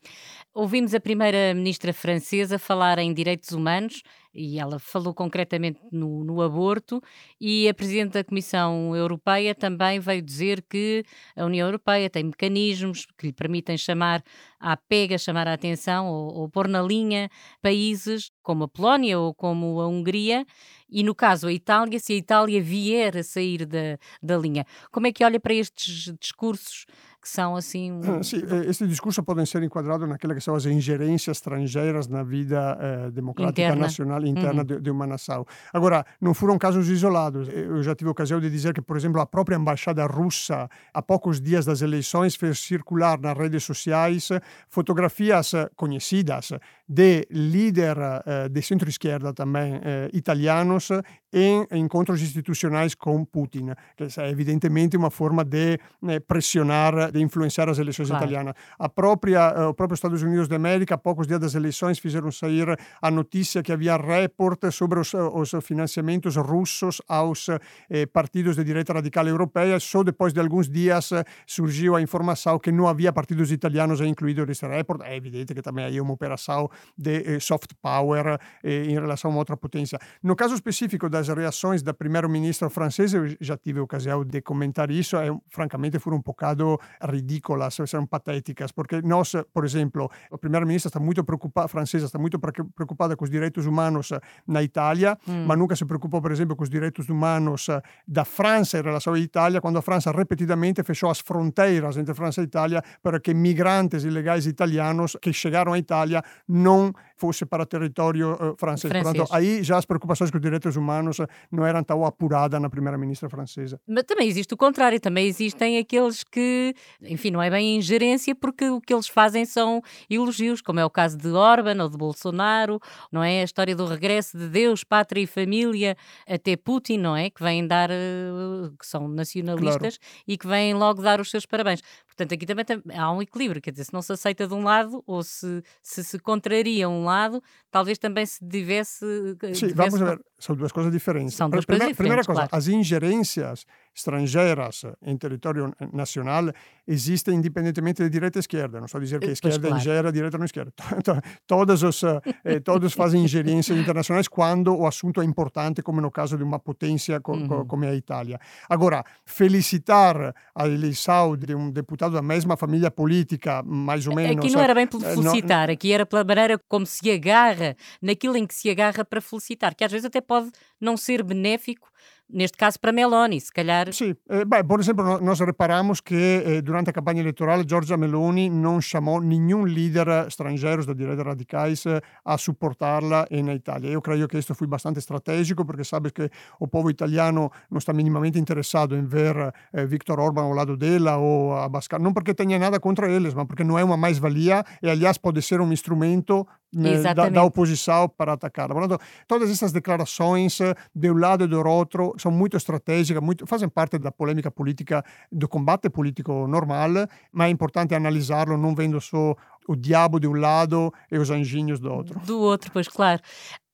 Ouvimos 0.53 0.93
a 0.93 0.99
primeira 0.99 1.53
ministra 1.55 1.91
francesa 1.91 2.59
falar 2.59 2.99
em 2.99 3.13
direitos 3.13 3.51
humanos 3.51 4.03
e 4.35 4.59
ela 4.59 4.77
falou 4.77 5.13
concretamente 5.13 5.79
no, 5.91 6.23
no, 6.23 6.41
aborto, 6.41 7.01
e 7.39 7.67
a 7.69 7.73
Presidente 7.73 8.13
da 8.13 8.23
Comissão 8.23 8.95
Europeia 8.95 9.55
também 9.55 9.99
veio 9.99 10.21
dizer 10.21 10.61
que 10.69 11.03
a 11.35 11.45
União 11.45 11.67
Europeia 11.67 12.09
tem 12.09 12.25
mecanismos 12.25 13.07
que 13.17 13.27
lhe 13.27 13.33
permitem 13.33 13.77
chamar 13.77 14.23
à 14.65 14.75
pega, 14.75 15.15
chamar 15.19 15.47
a 15.47 15.53
atenção 15.53 16.07
ou, 16.07 16.33
ou 16.33 16.49
pôr 16.49 16.67
na 16.67 16.81
linha 16.81 17.29
países 17.61 18.31
como 18.41 18.63
a 18.63 18.67
Polónia 18.67 19.19
ou 19.19 19.31
como 19.31 19.79
a 19.79 19.87
Hungria, 19.87 20.43
e 20.89 21.03
no 21.03 21.13
caso 21.13 21.47
a 21.47 21.53
Itália, 21.53 21.99
se 21.99 22.13
a 22.13 22.15
Itália 22.15 22.61
vier 22.61 23.17
a 23.17 23.23
sair 23.23 23.65
da, 23.65 23.97
da 24.23 24.37
linha. 24.37 24.65
Como 24.91 25.05
é 25.05 25.11
que 25.11 25.23
olha 25.23 25.39
para 25.39 25.53
estes 25.53 26.11
discursos 26.19 26.85
que 27.25 27.29
são 27.29 27.55
assim. 27.55 27.91
Um... 27.91 28.21
Sim, 28.21 28.43
este 28.67 28.85
discurso 28.85 29.23
podem 29.23 29.45
ser 29.47 29.63
enquadrados 29.63 30.07
naquela 30.07 30.35
que 30.35 30.41
são 30.41 30.53
as 30.53 30.65
ingerências 30.67 31.37
estrangeiras 31.37 32.07
na 32.07 32.21
vida 32.21 32.77
eh, 32.79 33.09
democrática 33.09 33.63
interna. 33.63 33.81
nacional 33.81 34.23
interna 34.23 34.61
uhum. 34.61 34.67
de, 34.67 34.79
de, 34.79 34.91
uma 34.91 35.07
nação. 35.07 35.43
Agora, 35.73 36.05
não 36.21 36.35
foram 36.35 36.55
casos 36.59 36.87
isolados. 36.87 37.49
Eu 37.49 37.81
já 37.81 37.95
tive 37.95 38.09
a 38.09 38.11
ocasião 38.11 38.39
de 38.39 38.47
dizer 38.47 38.75
que, 38.75 38.81
por 38.81 38.95
exemplo, 38.95 39.19
a 39.19 39.25
própria 39.25 39.55
embaixada 39.55 40.05
russa, 40.05 40.69
há 40.93 41.01
poucos 41.01 41.41
dias 41.41 41.65
das 41.65 41.81
eleições, 41.81 42.35
fez 42.35 42.59
circular 42.59 43.19
nas 43.19 43.35
redes 43.35 43.63
sociais 43.63 44.29
fotografias 44.69 45.53
conhecidas 45.75 46.53
de 46.87 47.27
líder 47.31 47.97
eh, 47.97 48.49
de 48.49 48.61
centro-esquerda 48.61 49.33
também 49.33 49.79
eh, 49.83 50.09
italianos 50.13 50.89
em 51.33 51.67
encontros 51.71 52.21
institucionais 52.21 52.95
com 52.95 53.25
Putin, 53.25 53.71
que 53.97 54.07
é 54.19 54.29
evidentemente 54.29 54.95
uma 54.95 55.11
forma 55.11 55.43
de 55.43 55.77
eh, 56.07 56.19
pressionar 56.19 57.11
de 57.11 57.21
influenciar 57.21 57.69
as 57.69 57.77
eleições 57.77 58.07
claro. 58.07 58.23
italianas. 58.23 58.53
A 58.79 58.87
própria, 58.87 59.67
uh, 59.67 59.69
o 59.69 59.73
próprio 59.73 59.95
Estados 59.95 60.21
Unidos 60.21 60.47
da 60.47 60.55
América, 60.55 60.97
poucos 60.97 61.27
dias 61.27 61.39
das 61.39 61.55
eleições, 61.55 61.99
fizeram 61.99 62.31
sair 62.31 62.77
a 63.01 63.11
notícia 63.11 63.61
que 63.61 63.71
havia 63.71 63.97
report 63.97 64.71
sobre 64.71 64.99
os, 64.99 65.13
os 65.13 65.51
financiamentos 65.61 66.35
russos 66.37 67.01
aos 67.07 67.49
eh, 67.89 68.05
partidos 68.05 68.55
de 68.55 68.63
direita 68.63 68.93
radical 68.93 69.27
europeia. 69.27 69.79
Só 69.79 70.03
depois 70.03 70.33
de 70.33 70.39
alguns 70.39 70.69
dias 70.69 71.09
surgiu 71.45 71.95
a 71.95 72.01
informação 72.01 72.57
que 72.59 72.71
não 72.71 72.87
havia 72.87 73.11
partidos 73.11 73.51
italianos 73.51 73.99
incluídos 74.01 74.34
nesse 74.43 74.65
report. 74.65 75.01
É 75.03 75.15
evidente 75.15 75.53
que 75.53 75.61
também 75.61 75.85
aí 75.85 75.97
é 75.97 76.01
uma 76.01 76.13
operação 76.13 76.67
de 76.97 77.35
eh, 77.35 77.39
soft 77.39 77.71
power 77.81 78.39
eh, 78.63 78.85
em 78.85 78.93
relação 78.93 79.31
a 79.31 79.35
outra 79.35 79.55
potência. 79.55 79.99
No 80.23 80.35
caso 80.35 80.55
específico 80.55 81.07
das 81.09 81.27
reações 81.27 81.83
da 81.83 81.93
primeiro-ministro 81.93 82.69
francês, 82.69 83.13
eu 83.13 83.23
já 83.39 83.55
tive 83.57 83.79
a 83.79 83.83
ocasião 83.83 84.25
de 84.25 84.41
comentar 84.41 84.89
isso, 84.89 85.15
é, 85.17 85.29
francamente 85.49 85.99
foram 85.99 86.17
um 86.17 86.21
bocado 86.21 86.79
ridículas, 87.01 87.77
são 87.85 88.05
patéticas, 88.07 88.71
porque 88.71 89.01
nós, 89.01 89.33
por 89.53 89.63
exemplo, 89.63 90.09
a 90.31 90.37
primeira-ministra 90.37 90.89
está 90.89 90.99
muito 90.99 91.23
preocupada, 91.23 91.67
francesa 91.67 92.07
está 92.07 92.17
muito 92.17 92.39
preocupada 92.39 93.15
com 93.15 93.23
os 93.23 93.29
direitos 93.29 93.65
humanos 93.65 94.09
na 94.47 94.63
Itália, 94.63 95.17
mm. 95.27 95.45
mas 95.45 95.57
nunca 95.57 95.75
se 95.75 95.85
preocupou, 95.85 96.21
por 96.21 96.31
exemplo, 96.31 96.55
com 96.55 96.63
os 96.63 96.69
direitos 96.69 97.09
humanos 97.09 97.67
da 98.07 98.25
França 98.25 98.79
em 98.79 98.81
relação 98.81 99.13
à 99.13 99.19
Itália, 99.19 99.61
quando 99.61 99.77
a 99.77 99.81
França 99.81 100.11
repetidamente 100.11 100.83
fechou 100.83 101.09
as 101.09 101.19
fronteiras 101.19 101.97
entre 101.97 102.13
França 102.13 102.41
e 102.41 102.45
Itália 102.45 102.81
para 103.03 103.19
que 103.19 103.33
migrantes 103.33 104.03
ilegais 104.03 104.24
italianos 104.45 105.17
que 105.21 105.31
chegaram 105.31 105.73
à 105.73 105.77
Itália 105.77 106.23
não 106.47 106.93
fossem 107.17 107.47
para 107.47 107.65
território 107.65 108.33
uh, 108.33 108.55
francês. 108.57 108.91
francês. 108.91 109.17
Portanto, 109.17 109.33
aí 109.33 109.63
já 109.63 109.77
as 109.77 109.85
preocupações 109.85 110.31
com 110.31 110.37
os 110.37 110.41
direitos 110.41 110.75
humanos 110.75 111.17
não 111.51 111.65
eram 111.65 111.83
tão 111.83 112.05
apuradas 112.05 112.61
na 112.61 112.69
primeira-ministra 112.69 113.29
francesa. 113.29 113.79
Mas 113.87 114.03
também 114.03 114.27
existe 114.27 114.53
o 114.53 114.57
contrário, 114.57 114.99
também 114.99 115.27
existem 115.27 115.77
aqueles 115.77 116.23
que 116.23 116.73
enfim, 117.01 117.31
não 117.31 117.41
é 117.41 117.49
bem 117.49 117.77
ingerência, 117.77 118.35
porque 118.35 118.69
o 118.69 118.81
que 118.81 118.93
eles 118.93 119.07
fazem 119.07 119.45
são 119.45 119.81
elogios, 120.09 120.61
como 120.61 120.79
é 120.79 120.85
o 120.85 120.89
caso 120.89 121.17
de 121.17 121.29
Orban 121.29 121.81
ou 121.83 121.89
de 121.89 121.97
Bolsonaro, 121.97 122.79
não 123.11 123.23
é? 123.23 123.41
A 123.41 123.43
história 123.43 123.75
do 123.75 123.85
regresso 123.85 124.37
de 124.37 124.47
Deus, 124.47 124.83
pátria 124.83 125.21
e 125.21 125.27
família 125.27 125.95
até 126.27 126.55
Putin, 126.55 126.97
não 126.97 127.15
é? 127.15 127.29
Que 127.29 127.43
vêm 127.43 127.65
dar, 127.65 127.89
eh, 127.91 128.69
que 128.79 128.85
são 128.85 129.07
nacionalistas 129.07 129.97
claro. 129.97 130.23
e 130.27 130.37
que 130.37 130.47
vêm 130.47 130.73
logo 130.73 131.01
dar 131.01 131.19
os 131.19 131.29
seus 131.29 131.45
parabéns. 131.45 131.81
Portanto, 132.05 132.33
aqui 132.33 132.45
também 132.45 132.65
há 132.97 133.11
um 133.11 133.21
equilíbrio, 133.21 133.61
quer 133.61 133.71
dizer, 133.71 133.85
se 133.85 133.93
não 133.93 134.01
se 134.01 134.13
aceita 134.15 134.47
de 134.47 134.53
um 134.53 134.63
lado 134.63 135.03
ou 135.05 135.23
se 135.23 135.63
se, 135.81 136.03
se 136.03 136.19
contraria 136.19 136.89
um 136.89 137.03
lado, 137.03 137.41
talvez 137.69 137.97
também 137.97 138.25
se 138.25 138.43
devesse. 138.43 139.05
Eh, 139.43 139.53
Sim, 139.53 139.67
vamos 139.73 139.99
ver, 139.99 140.19
são 140.39 140.55
duas 140.55 140.71
coisas 140.71 140.91
diferentes. 140.91 141.35
São 141.35 141.49
duas 141.49 141.65
primeira, 141.65 141.85
coisas 141.85 141.97
diferentes. 141.97 142.25
Primeira 142.25 142.25
coisa, 142.25 142.49
claro. 142.49 142.55
as 142.55 142.67
ingerências 142.67 143.65
estrangeiras 143.95 144.83
em 145.01 145.17
território 145.17 145.73
nacional 145.93 146.51
existem 146.87 147.35
independentemente 147.35 148.03
de 148.03 148.09
direita 148.09 148.37
e 148.37 148.41
esquerda. 148.41 148.77
Não 148.77 148.85
estou 148.85 148.99
a 148.99 149.03
dizer 149.03 149.19
que 149.19 149.29
a 149.29 149.31
esquerda 149.31 149.59
claro. 149.59 149.77
ingera, 149.77 150.09
a 150.09 150.11
direita 150.11 150.37
não 150.37 150.45
ingera. 150.45 150.71
Todos, 151.47 151.81
os, 151.81 152.03
eh, 152.03 152.59
todos 152.59 152.93
fazem 152.93 153.23
ingerências 153.23 153.77
internacionais 153.77 154.27
quando 154.27 154.75
o 154.75 154.85
assunto 154.85 155.21
é 155.21 155.25
importante, 155.25 155.81
como 155.81 156.01
no 156.01 156.11
caso 156.11 156.37
de 156.37 156.43
uma 156.43 156.59
potência 156.59 157.19
co 157.19 157.33
uhum. 157.33 157.65
como 157.65 157.85
a 157.85 157.95
Itália. 157.95 158.39
Agora, 158.69 159.03
felicitar 159.25 160.35
a 160.53 160.67
eleição 160.67 161.37
de 161.37 161.55
um 161.55 161.71
deputado 161.71 162.13
da 162.13 162.21
mesma 162.21 162.57
família 162.57 162.91
política, 162.91 163.63
mais 163.63 164.05
ou 164.07 164.15
menos... 164.15 164.37
Aqui 164.37 164.53
não 164.53 164.61
era 164.61 164.75
bem 164.75 164.87
por 164.87 165.03
eh, 165.03 165.15
felicitar, 165.15 165.67
não... 165.67 165.73
aqui 165.73 165.91
era 165.91 166.05
pela 166.05 166.23
maneira 166.23 166.59
como 166.67 166.85
se 166.85 167.09
agarra, 167.09 167.75
naquilo 168.01 168.35
em 168.35 168.45
que 168.45 168.53
se 168.53 168.69
agarra 168.69 169.05
para 169.05 169.21
felicitar, 169.21 169.73
que 169.73 169.83
às 169.83 169.91
vezes 169.91 170.05
até 170.05 170.19
pode 170.19 170.51
não 170.79 170.97
ser 170.97 171.23
benéfico 171.23 171.89
neste 172.29 172.57
caso 172.57 172.79
para 172.79 172.91
Meloni, 172.91 173.39
se 173.39 173.51
calhar. 173.51 173.93
Sì, 173.93 174.15
eh, 174.29 174.45
beh, 174.45 174.63
por 174.63 174.79
exemplo, 174.79 175.19
nós 175.21 175.39
reparamos 175.39 176.01
que 176.01 176.43
eh, 176.45 176.61
durante 176.61 176.89
a 176.89 176.93
campanha 176.93 177.21
eleitoral 177.21 177.63
Giorgia 177.67 177.97
Meloni 177.97 178.49
não 178.49 178.81
chamou 178.81 179.21
nenhum 179.21 179.65
líder 179.65 180.07
estrangeiro 180.27 180.85
da 180.85 180.93
direita 180.93 181.23
radicais 181.23 181.85
eh, 181.85 182.01
a 182.23 182.37
suportarla 182.37 183.27
na 183.31 183.53
Itália. 183.53 183.89
Eu 183.89 184.01
creio 184.01 184.27
que 184.27 184.37
isso 184.37 184.55
foi 184.55 184.67
bastante 184.67 184.99
estratégico 184.99 185.65
porque 185.65 185.83
sabe 185.83 186.11
que 186.11 186.29
o 186.59 186.67
povo 186.67 186.89
italiano 186.89 187.51
não 187.69 187.77
está 187.77 187.93
minimamente 187.93 188.39
interessado 188.39 188.95
em 188.95 189.05
ver 189.05 189.53
eh, 189.73 189.85
Viktor 189.85 190.19
Orban 190.19 190.43
ao 190.43 190.53
lado 190.53 190.75
dela 190.75 191.17
ou 191.17 191.53
Abascal, 191.53 191.99
não 191.99 192.13
porque 192.13 192.33
tenha 192.33 192.57
nada 192.57 192.79
contra 192.79 193.09
eles, 193.09 193.33
mas 193.33 193.45
porque 193.45 193.63
não 193.63 193.77
é 193.77 193.83
uma 193.83 193.97
mais-valia 193.97 194.63
e, 194.81 194.89
aliás, 194.89 195.17
pode 195.17 195.41
ser 195.41 195.61
um 195.61 195.71
instrumento 195.71 196.45
né, 196.75 197.13
da, 197.13 197.29
da, 197.29 197.43
oposição 197.43 198.09
para 198.09 198.33
atacar. 198.33 198.67
Portanto, 198.67 199.01
todas 199.27 199.49
essas 199.49 199.71
declarações 199.71 200.59
de 200.93 201.09
um 201.09 201.17
lado 201.17 201.45
e 201.45 201.47
do 201.47 201.65
outro 201.65 202.13
são 202.17 202.31
muito 202.31 202.57
estratégicas, 202.57 203.23
muito, 203.23 203.47
fazem 203.47 203.69
parte 203.69 203.97
da 203.97 204.11
polêmica 204.11 204.51
política, 204.51 205.03
do 205.31 205.47
combate 205.47 205.89
político 205.89 206.47
normal, 206.47 207.07
mas 207.31 207.47
é 207.47 207.49
importante 207.49 207.95
analisá-lo 207.95 208.57
não 208.57 208.75
vendo 208.75 208.99
só 208.99 209.35
o 209.67 209.75
diabo 209.75 210.19
de 210.19 210.27
um 210.27 210.33
lado 210.33 210.93
e 211.11 211.17
os 211.17 211.29
anjinhos 211.29 211.79
do 211.79 211.91
outro. 211.91 212.19
Do 212.19 212.39
outro, 212.39 212.69
pois 212.71 212.87
claro. 212.87 213.21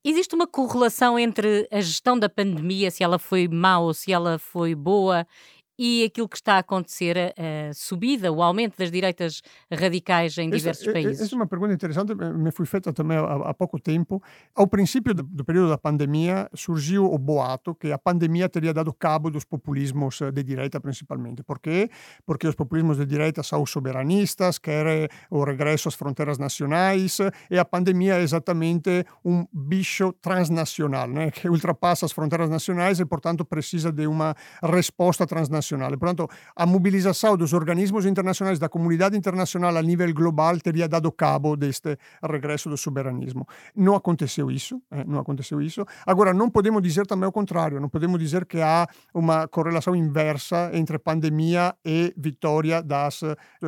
Existe 0.03 0.33
uma 0.33 0.47
correlação 0.47 1.17
entre 1.19 1.67
a 1.71 1.79
gestão 1.79 2.17
da 2.17 2.27
pandemia, 2.27 2.89
se 2.89 3.03
ela 3.03 3.19
foi 3.19 3.47
má 3.47 3.77
ou 3.77 3.93
se 3.93 4.11
ela 4.11 4.39
foi 4.39 4.73
boa, 4.73 5.27
e 5.77 6.03
aquilo 6.03 6.27
que 6.27 6.36
está 6.36 6.55
a 6.55 6.60
acontecer, 6.60 7.17
a, 7.17 7.73
subida, 7.73 8.31
o 8.31 8.41
aumento 8.41 8.77
das 8.77 8.91
direitas 8.91 9.41
radicais 9.71 10.38
em 10.38 10.49
diversos 10.49 10.84
essa, 10.84 10.93
países? 10.93 11.21
Essa 11.21 11.34
é 11.34 11.38
uma 11.38 11.47
pergunta 11.47 11.73
interessante, 11.73 12.13
me 12.13 12.51
foi 12.51 12.65
feita 12.65 12.93
também 12.93 13.17
há, 13.17 13.49
há 13.49 13.53
pouco 13.53 13.79
tempo. 13.79 14.21
Ao 14.55 14.67
princípio 14.67 15.13
do, 15.13 15.23
do, 15.23 15.45
período 15.45 15.69
da 15.69 15.77
pandemia, 15.77 16.49
surgiu 16.53 17.05
o 17.05 17.17
boato 17.17 17.73
que 17.73 17.91
a 17.91 17.97
pandemia 17.97 18.49
teria 18.49 18.73
dado 18.73 18.93
cabo 18.93 19.29
dos 19.29 19.43
populismos 19.43 20.21
eh, 20.21 20.31
de 20.31 20.43
direita, 20.43 20.79
principalmente. 20.79 21.43
Por 21.43 21.60
quê? 21.60 21.89
Porque 22.25 22.47
os 22.47 22.55
populismos 22.55 22.97
de 22.97 23.05
direita 23.05 23.41
são 23.41 23.65
soberanistas, 23.65 24.60
querem 24.60 25.07
o 25.29 25.43
regresso 25.43 25.88
às 25.88 25.95
fronteiras 25.95 26.38
nacionais, 26.38 27.17
e 27.49 27.57
a 27.57 27.65
pandemia 27.65 28.15
é 28.15 28.21
exatamente 28.21 29.05
um 29.23 29.45
bicho 29.51 30.13
transnacional, 30.21 31.07
né? 31.07 31.31
que 31.31 31.49
ultrapassa 31.49 32.05
as 32.05 32.12
fronteiras 32.12 32.49
nacionais 32.49 32.99
e, 32.99 33.05
portanto, 33.05 33.43
precisa 33.43 33.91
de 33.91 34.05
uma 34.05 34.36
resposta 34.62 35.25
transnacional 35.25 35.70
internacional. 35.71 35.97
Portanto, 35.97 36.29
a 36.55 36.65
mobilização 36.65 37.38
dos 37.38 37.53
organismos 37.53 38.05
internacionais, 38.05 38.60
da 38.60 38.69
comunidade 38.69 39.17
internacional 39.17 39.75
a 39.75 39.81
nível 39.81 40.13
global 40.13 40.57
teria 40.60 40.88
dado 40.88 41.12
cabo 41.12 41.55
deste 41.55 41.97
regresso 42.23 42.69
do 42.69 42.77
soberanismo. 42.77 43.47
Não 43.75 43.95
aconteceu 43.95 44.51
isso, 44.51 44.81
eh, 44.91 45.03
não 45.05 45.19
aconteceu 45.19 45.62
isso. 45.62 45.86
Agora, 46.05 46.34
não 46.34 46.49
podemos 46.49 46.81
dizer 46.81 47.05
também 47.05 47.27
o 47.27 47.31
contrário, 47.31 47.79
não 47.79 47.89
podemos 47.89 48.19
dizer 48.19 48.45
que 48.45 48.62
há 48.62 48.88
uma 49.13 49.47
correlação 49.47 49.95
inversa 49.95 50.71
entre 50.73 50.99
pandemia 50.99 51.75
e 51.86 52.13
vitória 52.17 52.81
das, 52.81 53.21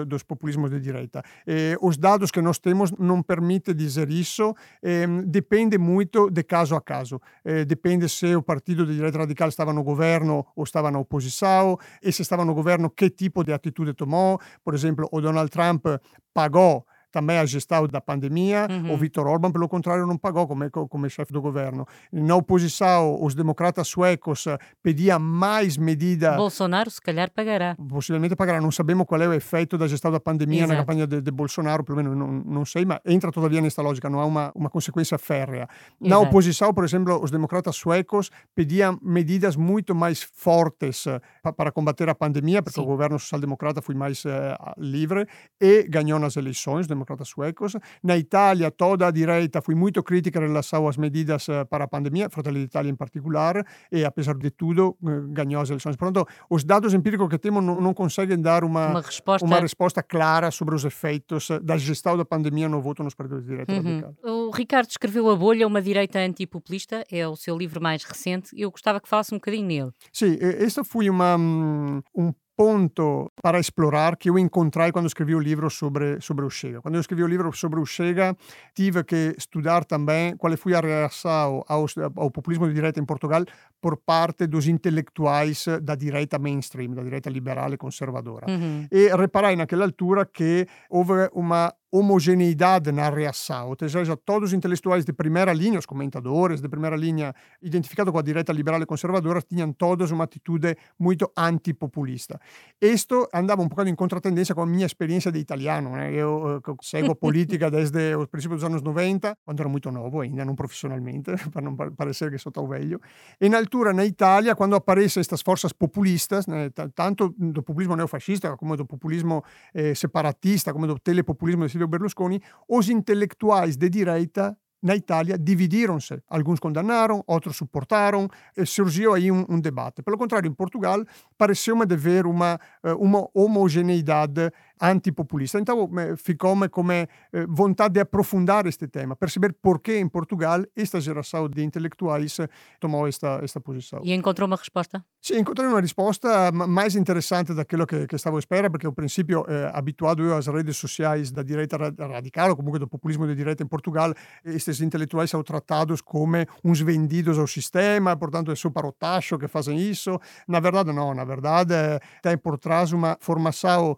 dos 0.08 0.24
populismos 0.24 0.70
de 0.70 0.80
direita. 0.80 1.24
Eh, 1.48 1.76
os 1.82 1.98
dados 1.98 2.32
que 2.32 2.42
nós 2.42 2.60
temos 2.60 2.92
não 2.98 3.22
permitem 3.22 3.76
dizer 3.76 4.10
isso, 4.10 4.56
eh, 4.82 5.08
depende 5.26 5.78
muito 5.78 6.30
de 6.30 6.44
caso 6.44 6.76
a 6.76 6.82
caso. 6.82 7.22
Eh, 7.46 7.66
depende 7.66 8.10
se 8.10 8.36
o 8.36 8.42
partido 8.42 8.86
de 8.86 8.96
direita 8.96 9.20
radical 9.20 9.50
estava 9.50 9.74
no 9.74 9.84
governo 9.84 10.46
ou 10.56 10.64
estava 10.64 10.92
na 10.92 11.00
oposição, 11.00 11.78
e 12.00 12.12
se 12.12 12.24
stava 12.24 12.44
no 12.44 12.54
governo 12.54 12.90
che 12.92 13.14
tipo 13.14 13.44
di 13.44 13.52
attitudine 13.52 13.96
tomò. 13.96 14.38
Per 14.62 14.74
esempio, 14.74 15.08
o 15.12 15.20
Donald 15.20 15.50
Trump 15.50 16.00
pagò 16.32 16.84
também 17.14 17.38
a 17.38 17.46
gestão 17.46 17.88
da 17.88 18.02
pandemia. 18.02 18.68
Uhum. 18.70 18.94
O 18.94 18.98
Viktor 18.98 19.28
Orban, 19.28 19.52
pelo 19.52 19.70
contrário, 19.70 20.06
não 20.08 20.18
pagou 20.18 20.48
como, 20.48 20.70
como 20.70 21.10
chefe 21.10 21.32
do 21.32 21.42
governo. 21.42 21.86
Na 22.12 22.36
oposição, 22.36 23.24
os 23.24 23.36
democratas 23.36 23.88
suecos 23.88 24.46
pediam 24.82 25.20
mais 25.20 25.78
medidas. 25.78 26.36
Bolsonaro, 26.36 26.90
se 26.90 27.00
calhar, 27.02 27.30
pagará. 27.32 27.76
Possivelmente 27.88 28.36
pagará. 28.36 28.60
Não 28.60 28.72
sabemos 28.72 29.06
qual 29.06 29.22
é 29.22 29.28
o 29.28 29.34
efeito 29.34 29.78
da 29.78 29.88
gestão 29.88 30.12
da 30.12 30.20
pandemia 30.20 30.64
Exato. 30.64 30.74
na 30.74 30.80
campanha 30.80 31.06
de, 31.08 31.22
de 31.22 31.32
Bolsonaro, 31.32 31.84
pelo 31.84 31.98
menos 31.98 32.18
não, 32.18 32.28
não 32.28 32.66
sei, 32.66 32.84
mas 32.84 33.00
entra 33.06 33.32
todavia 33.32 33.62
nesta 33.62 33.82
lógica, 33.82 34.10
não 34.10 34.20
há 34.20 34.26
uma, 34.26 34.52
uma 34.56 34.70
consequência 34.70 35.18
férrea. 35.20 35.68
Na 36.02 36.08
Exato. 36.16 36.24
oposição, 36.24 36.74
por 36.74 36.84
exemplo, 36.84 37.22
os 37.24 37.30
democratas 37.30 37.76
suecos 37.76 38.32
pediam 38.56 38.98
medidas 39.04 39.56
muito 39.56 39.94
mais 39.94 40.24
fortes 40.24 41.06
eh, 41.06 41.22
pa- 41.44 41.54
para 41.54 41.72
combater 41.72 42.10
a 42.10 42.16
pandemia, 42.16 42.62
porque 42.64 42.80
Sim. 42.80 42.86
o 42.86 42.86
governo 42.88 43.20
social-democrata 43.20 43.82
foi 43.82 43.94
mais 43.94 44.24
eh, 44.26 44.58
livre 44.78 45.28
e 45.62 45.84
ganhou 45.84 46.18
nas 46.18 46.36
eleições, 46.36 46.82
os 46.82 46.88
democratas 47.04 47.28
suecos. 47.28 47.76
Na 48.02 48.18
Itália, 48.18 48.72
toda 48.72 49.08
a 49.08 49.12
direita 49.12 49.62
foi 49.62 49.76
muito 49.76 50.02
crítica 50.02 50.40
em 50.40 50.48
relação 50.48 50.88
às 50.88 50.98
medidas 50.98 51.46
para 51.70 51.84
a 51.84 51.88
pandemia, 51.88 52.30
Fratelli 52.30 52.62
d'Italia 52.62 52.92
em 52.92 52.96
particular, 52.96 53.64
e 53.92 54.04
apesar 54.06 54.36
de 54.36 54.50
tudo, 54.50 54.98
eh, 55.06 55.22
ganhou 55.30 55.62
as 55.62 55.70
eleições. 55.70 55.96
Portanto, 55.96 56.28
os 56.50 56.64
dados 56.64 56.94
empíricos 56.94 57.28
que 57.30 57.38
temos 57.38 57.64
não, 57.64 57.80
não 57.80 57.94
conseguem 57.94 58.40
dar 58.42 58.64
uma, 58.64 58.90
Uma 58.90 59.02
resposta. 59.02 59.46
uma 59.46 59.60
resposta 59.60 60.02
clara 60.04 60.50
sobre 60.52 60.76
os 60.76 60.86
efeitos 60.86 61.50
da 61.62 61.78
gestão 61.78 62.18
da 62.18 62.26
pandemia 62.26 62.68
no 62.70 62.82
voto 62.82 63.04
nos 63.04 63.14
partidos 63.16 63.44
de 63.44 63.50
direita 63.50 63.74
Uhum. 63.74 63.84
radical. 63.84 64.14
O 64.24 64.52
Ricardo 64.52 64.90
escreveu 64.90 65.30
A 65.30 65.36
Bolha, 65.36 65.68
uma 65.68 65.82
direita 65.82 66.20
antipopulista, 66.20 67.04
é 67.12 67.28
o 67.28 67.36
seu 67.36 67.58
livro 67.58 67.82
mais 67.82 68.04
recente. 68.04 68.50
Eu 68.56 68.72
gostava 68.72 69.00
que 69.00 69.10
falasse 69.10 69.34
um 69.34 69.38
bocadinho 69.38 69.66
nele. 69.68 69.92
Sì, 70.12 70.26
e- 70.40 70.54
questo 70.58 70.84
fu 70.84 71.02
uma, 71.10 71.38
mm, 71.38 72.02
un 72.16 72.34
ponto 72.56 73.32
para 73.42 73.60
explorar 73.60 74.16
que 74.18 74.30
eu 74.30 74.38
encontrei 74.38 74.92
quando 74.92 75.08
escrevi 75.08 75.36
o 75.36 75.40
livro 75.40 75.70
sobre, 75.70 76.20
sobre 76.22 76.46
o 76.46 76.50
Chega. 76.50 76.82
Quando 76.82 76.96
eu 76.96 77.02
escrevi 77.02 77.24
o 77.24 77.28
livro 77.28 77.52
sobre 77.54 77.80
o 77.80 77.86
Chega, 77.86 78.36
tive 78.74 79.04
que 79.04 79.36
estudar 79.38 79.86
também 79.86 80.36
qual 80.38 80.56
foi 80.58 80.74
a 80.74 80.80
reação 80.80 81.64
ao, 81.68 81.86
ao 82.16 82.32
populismo 82.32 82.68
de 82.68 82.74
direita 82.74 83.00
em 83.00 83.06
Portugal 83.06 83.44
por 83.82 83.98
parte 83.98 84.48
dos 84.48 84.68
intelectuais 84.68 85.66
da 85.82 85.96
direita 85.96 86.38
mainstream, 86.40 86.94
da 86.94 87.04
direita 87.04 87.30
liberal 87.30 87.74
e 87.74 87.78
conservadora. 87.78 88.50
Uhum. 88.50 88.88
E 88.92 89.08
reparai 89.16 89.56
naquela 89.56 89.86
altura 89.86 90.26
que 90.26 90.68
houve 90.90 91.30
uma 91.34 91.74
homogeneidade 91.94 92.92
na 92.92 93.08
reação, 93.08 93.70
ou 93.70 93.78
seja, 93.88 94.18
todos 94.18 94.50
os 94.50 94.54
intelectuais 94.54 95.06
de 95.06 95.14
primeira 95.14 95.54
linha, 95.54 95.78
os 95.78 95.86
comentadores 95.86 96.60
de 96.60 96.68
primeira 96.68 96.96
linha 96.96 97.36
identificados 97.62 98.12
com 98.12 98.18
a 98.18 98.22
direita 98.24 98.52
liberal 98.52 98.82
e 98.82 98.86
conservadora, 98.86 99.40
tinham 99.44 99.72
todos 99.72 100.10
uma 100.10 100.24
atitude 100.24 100.76
muito 100.98 101.32
antipopulista. 101.38 102.40
Isto 102.82 103.30
andava 103.32 103.62
um 103.62 103.68
pouco 103.70 103.88
em 103.88 103.94
contratendência 103.94 104.56
com 104.56 104.62
a 104.62 104.66
minha 104.66 104.88
experiência 104.88 105.32
de 105.32 105.38
italiano. 105.38 105.92
Né? 105.92 106.12
Eu 106.14 106.62
eh, 106.68 106.74
seguo 106.82 107.16
política 107.16 107.70
desde 107.70 108.16
os 108.16 108.26
princípios 108.26 108.62
dos 108.62 108.70
anos 108.70 108.82
90, 108.82 109.38
quando 109.46 109.60
ero 109.60 109.70
muito 109.70 109.92
novo 109.92 110.22
ainda, 110.22 110.44
não 110.44 110.56
profissionalmente, 110.56 111.30
para 111.54 111.62
não 111.62 111.76
pa- 111.76 111.92
parecer 111.92 112.32
que 112.32 112.40
sou 112.40 112.52
tão 112.52 112.68
velho. 112.68 113.00
E 113.40 113.48
na 113.48 113.60
altura, 113.60 113.94
na 113.94 114.04
Itália, 114.04 114.56
quando 114.56 114.76
aparecem 114.76 115.22
estas 115.22 115.44
forças 115.44 115.72
populistas, 115.72 116.48
né, 116.48 116.72
ta- 116.72 116.90
tanto 116.90 117.30
do 117.38 117.62
populismo 117.62 117.96
neofascista 117.96 118.58
come 118.58 118.76
do 118.76 118.86
populismo 118.86 119.44
eh, 119.76 119.94
separatista, 119.94 120.74
come 120.74 120.88
do 120.88 120.98
telepopulismo 120.98 121.68
de 121.68 121.83
Silvio 121.84 121.88
Berlusconi, 121.88 122.42
os 122.68 122.90
intelectuais 122.90 123.76
de 123.76 123.90
direita 123.90 124.58
na 124.82 124.96
Itália 124.96 125.38
dividiram-se. 125.38 126.22
Alguns 126.30 126.60
condenaram, 126.60 127.24
outros 127.26 127.56
suportaram, 127.56 128.28
e 128.56 128.66
surgiu 128.66 129.14
aí 129.14 129.32
um, 129.32 129.46
um 129.48 129.60
debate. 129.60 130.02
Pelo 130.02 130.18
contrário, 130.18 130.50
em 130.50 130.54
Portugal, 130.54 131.00
pareceu-me 131.38 131.84
haver 131.84 132.26
uma, 132.26 132.60
eh, 132.84 132.94
uma 132.96 133.30
homogeneidade 133.34 134.52
antipopulista. 134.80 135.60
Então, 135.60 135.90
ficou-me 136.18 136.70
come 136.70 137.08
eh, 137.32 137.46
vontade 137.48 137.94
de 137.96 138.00
aprofundar 138.02 138.66
este 138.68 138.88
tema, 138.88 139.16
perceber 139.16 139.54
por 139.62 139.80
que 139.80 139.98
em 139.98 140.08
Portugal 140.08 140.64
esta 140.76 141.00
geração 141.00 141.50
de 141.50 141.64
intelectuais 141.64 142.38
tomou 142.80 143.08
esta, 143.08 143.40
esta 143.44 143.60
posição. 143.60 144.02
E 144.04 144.14
encontrou 144.14 144.48
uma 144.48 144.58
resposta? 144.58 145.04
Sì, 145.20 145.38
encontrei 145.38 145.68
una 145.70 145.80
risposta 145.80 146.52
ma- 146.52 146.68
mais 146.68 146.96
interessante 146.96 147.54
da 147.54 147.66
quello 147.66 147.86
che, 147.86 148.06
che 148.06 148.18
stavo 148.18 148.38
a 148.38 148.42
sperare, 148.42 148.70
perché 148.70 148.88
al 148.88 148.94
principio 148.94 149.46
eh, 149.46 149.70
abituato 149.72 150.22
io 150.22 150.36
às 150.36 150.48
redes 150.48 150.76
sociais 150.76 151.32
da 151.32 151.44
direita 151.44 151.78
ra- 151.78 151.94
radical, 151.96 152.50
ou 152.50 152.56
comunque 152.58 152.78
do 152.78 152.88
populismo 152.88 153.26
de 153.26 153.34
direita 153.34 153.64
em 153.64 153.68
Portugal, 153.68 154.14
estes 154.44 154.82
intelectuais 154.82 155.30
são 155.30 155.42
tratados 155.42 156.02
como 156.02 156.44
uns 156.62 156.82
vendidos 156.82 157.40
ao 157.40 157.48
sistema, 157.48 158.18
portanto 158.18 158.52
é 158.52 158.56
só 158.56 158.70
para 158.70 158.86
o 158.86 158.92
tacho 158.92 159.38
que 159.38 159.48
fazem 159.48 159.80
isso. 159.80 160.20
Na 160.46 160.60
verdade, 160.60 160.92
não, 160.92 161.14
na 161.14 161.24
verdade, 161.24 161.74
tem 162.22 162.38
por 162.38 162.58
trás 162.58 162.92
uma 162.92 163.18
formação 163.22 163.96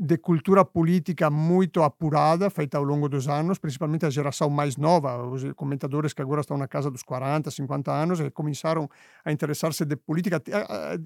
de 0.00 0.16
cultura 0.18 0.64
política 0.64 1.30
muito 1.30 1.82
apurada, 1.82 2.48
feita 2.50 2.78
ao 2.78 2.84
longo 2.84 3.08
dos 3.08 3.28
anos, 3.28 3.58
principalmente 3.58 4.06
a 4.06 4.10
geração 4.10 4.48
mais 4.48 4.76
nova, 4.76 5.24
os 5.24 5.42
comentadores 5.54 6.12
que 6.12 6.22
agora 6.22 6.40
estão 6.40 6.56
na 6.56 6.68
casa 6.68 6.90
dos 6.90 7.02
40, 7.02 7.50
50 7.50 7.92
anos 7.92 8.20
e 8.20 8.30
começaram 8.30 8.88
a 9.24 9.32
interessar-se 9.32 9.84
de 9.84 9.96
política 9.96 10.42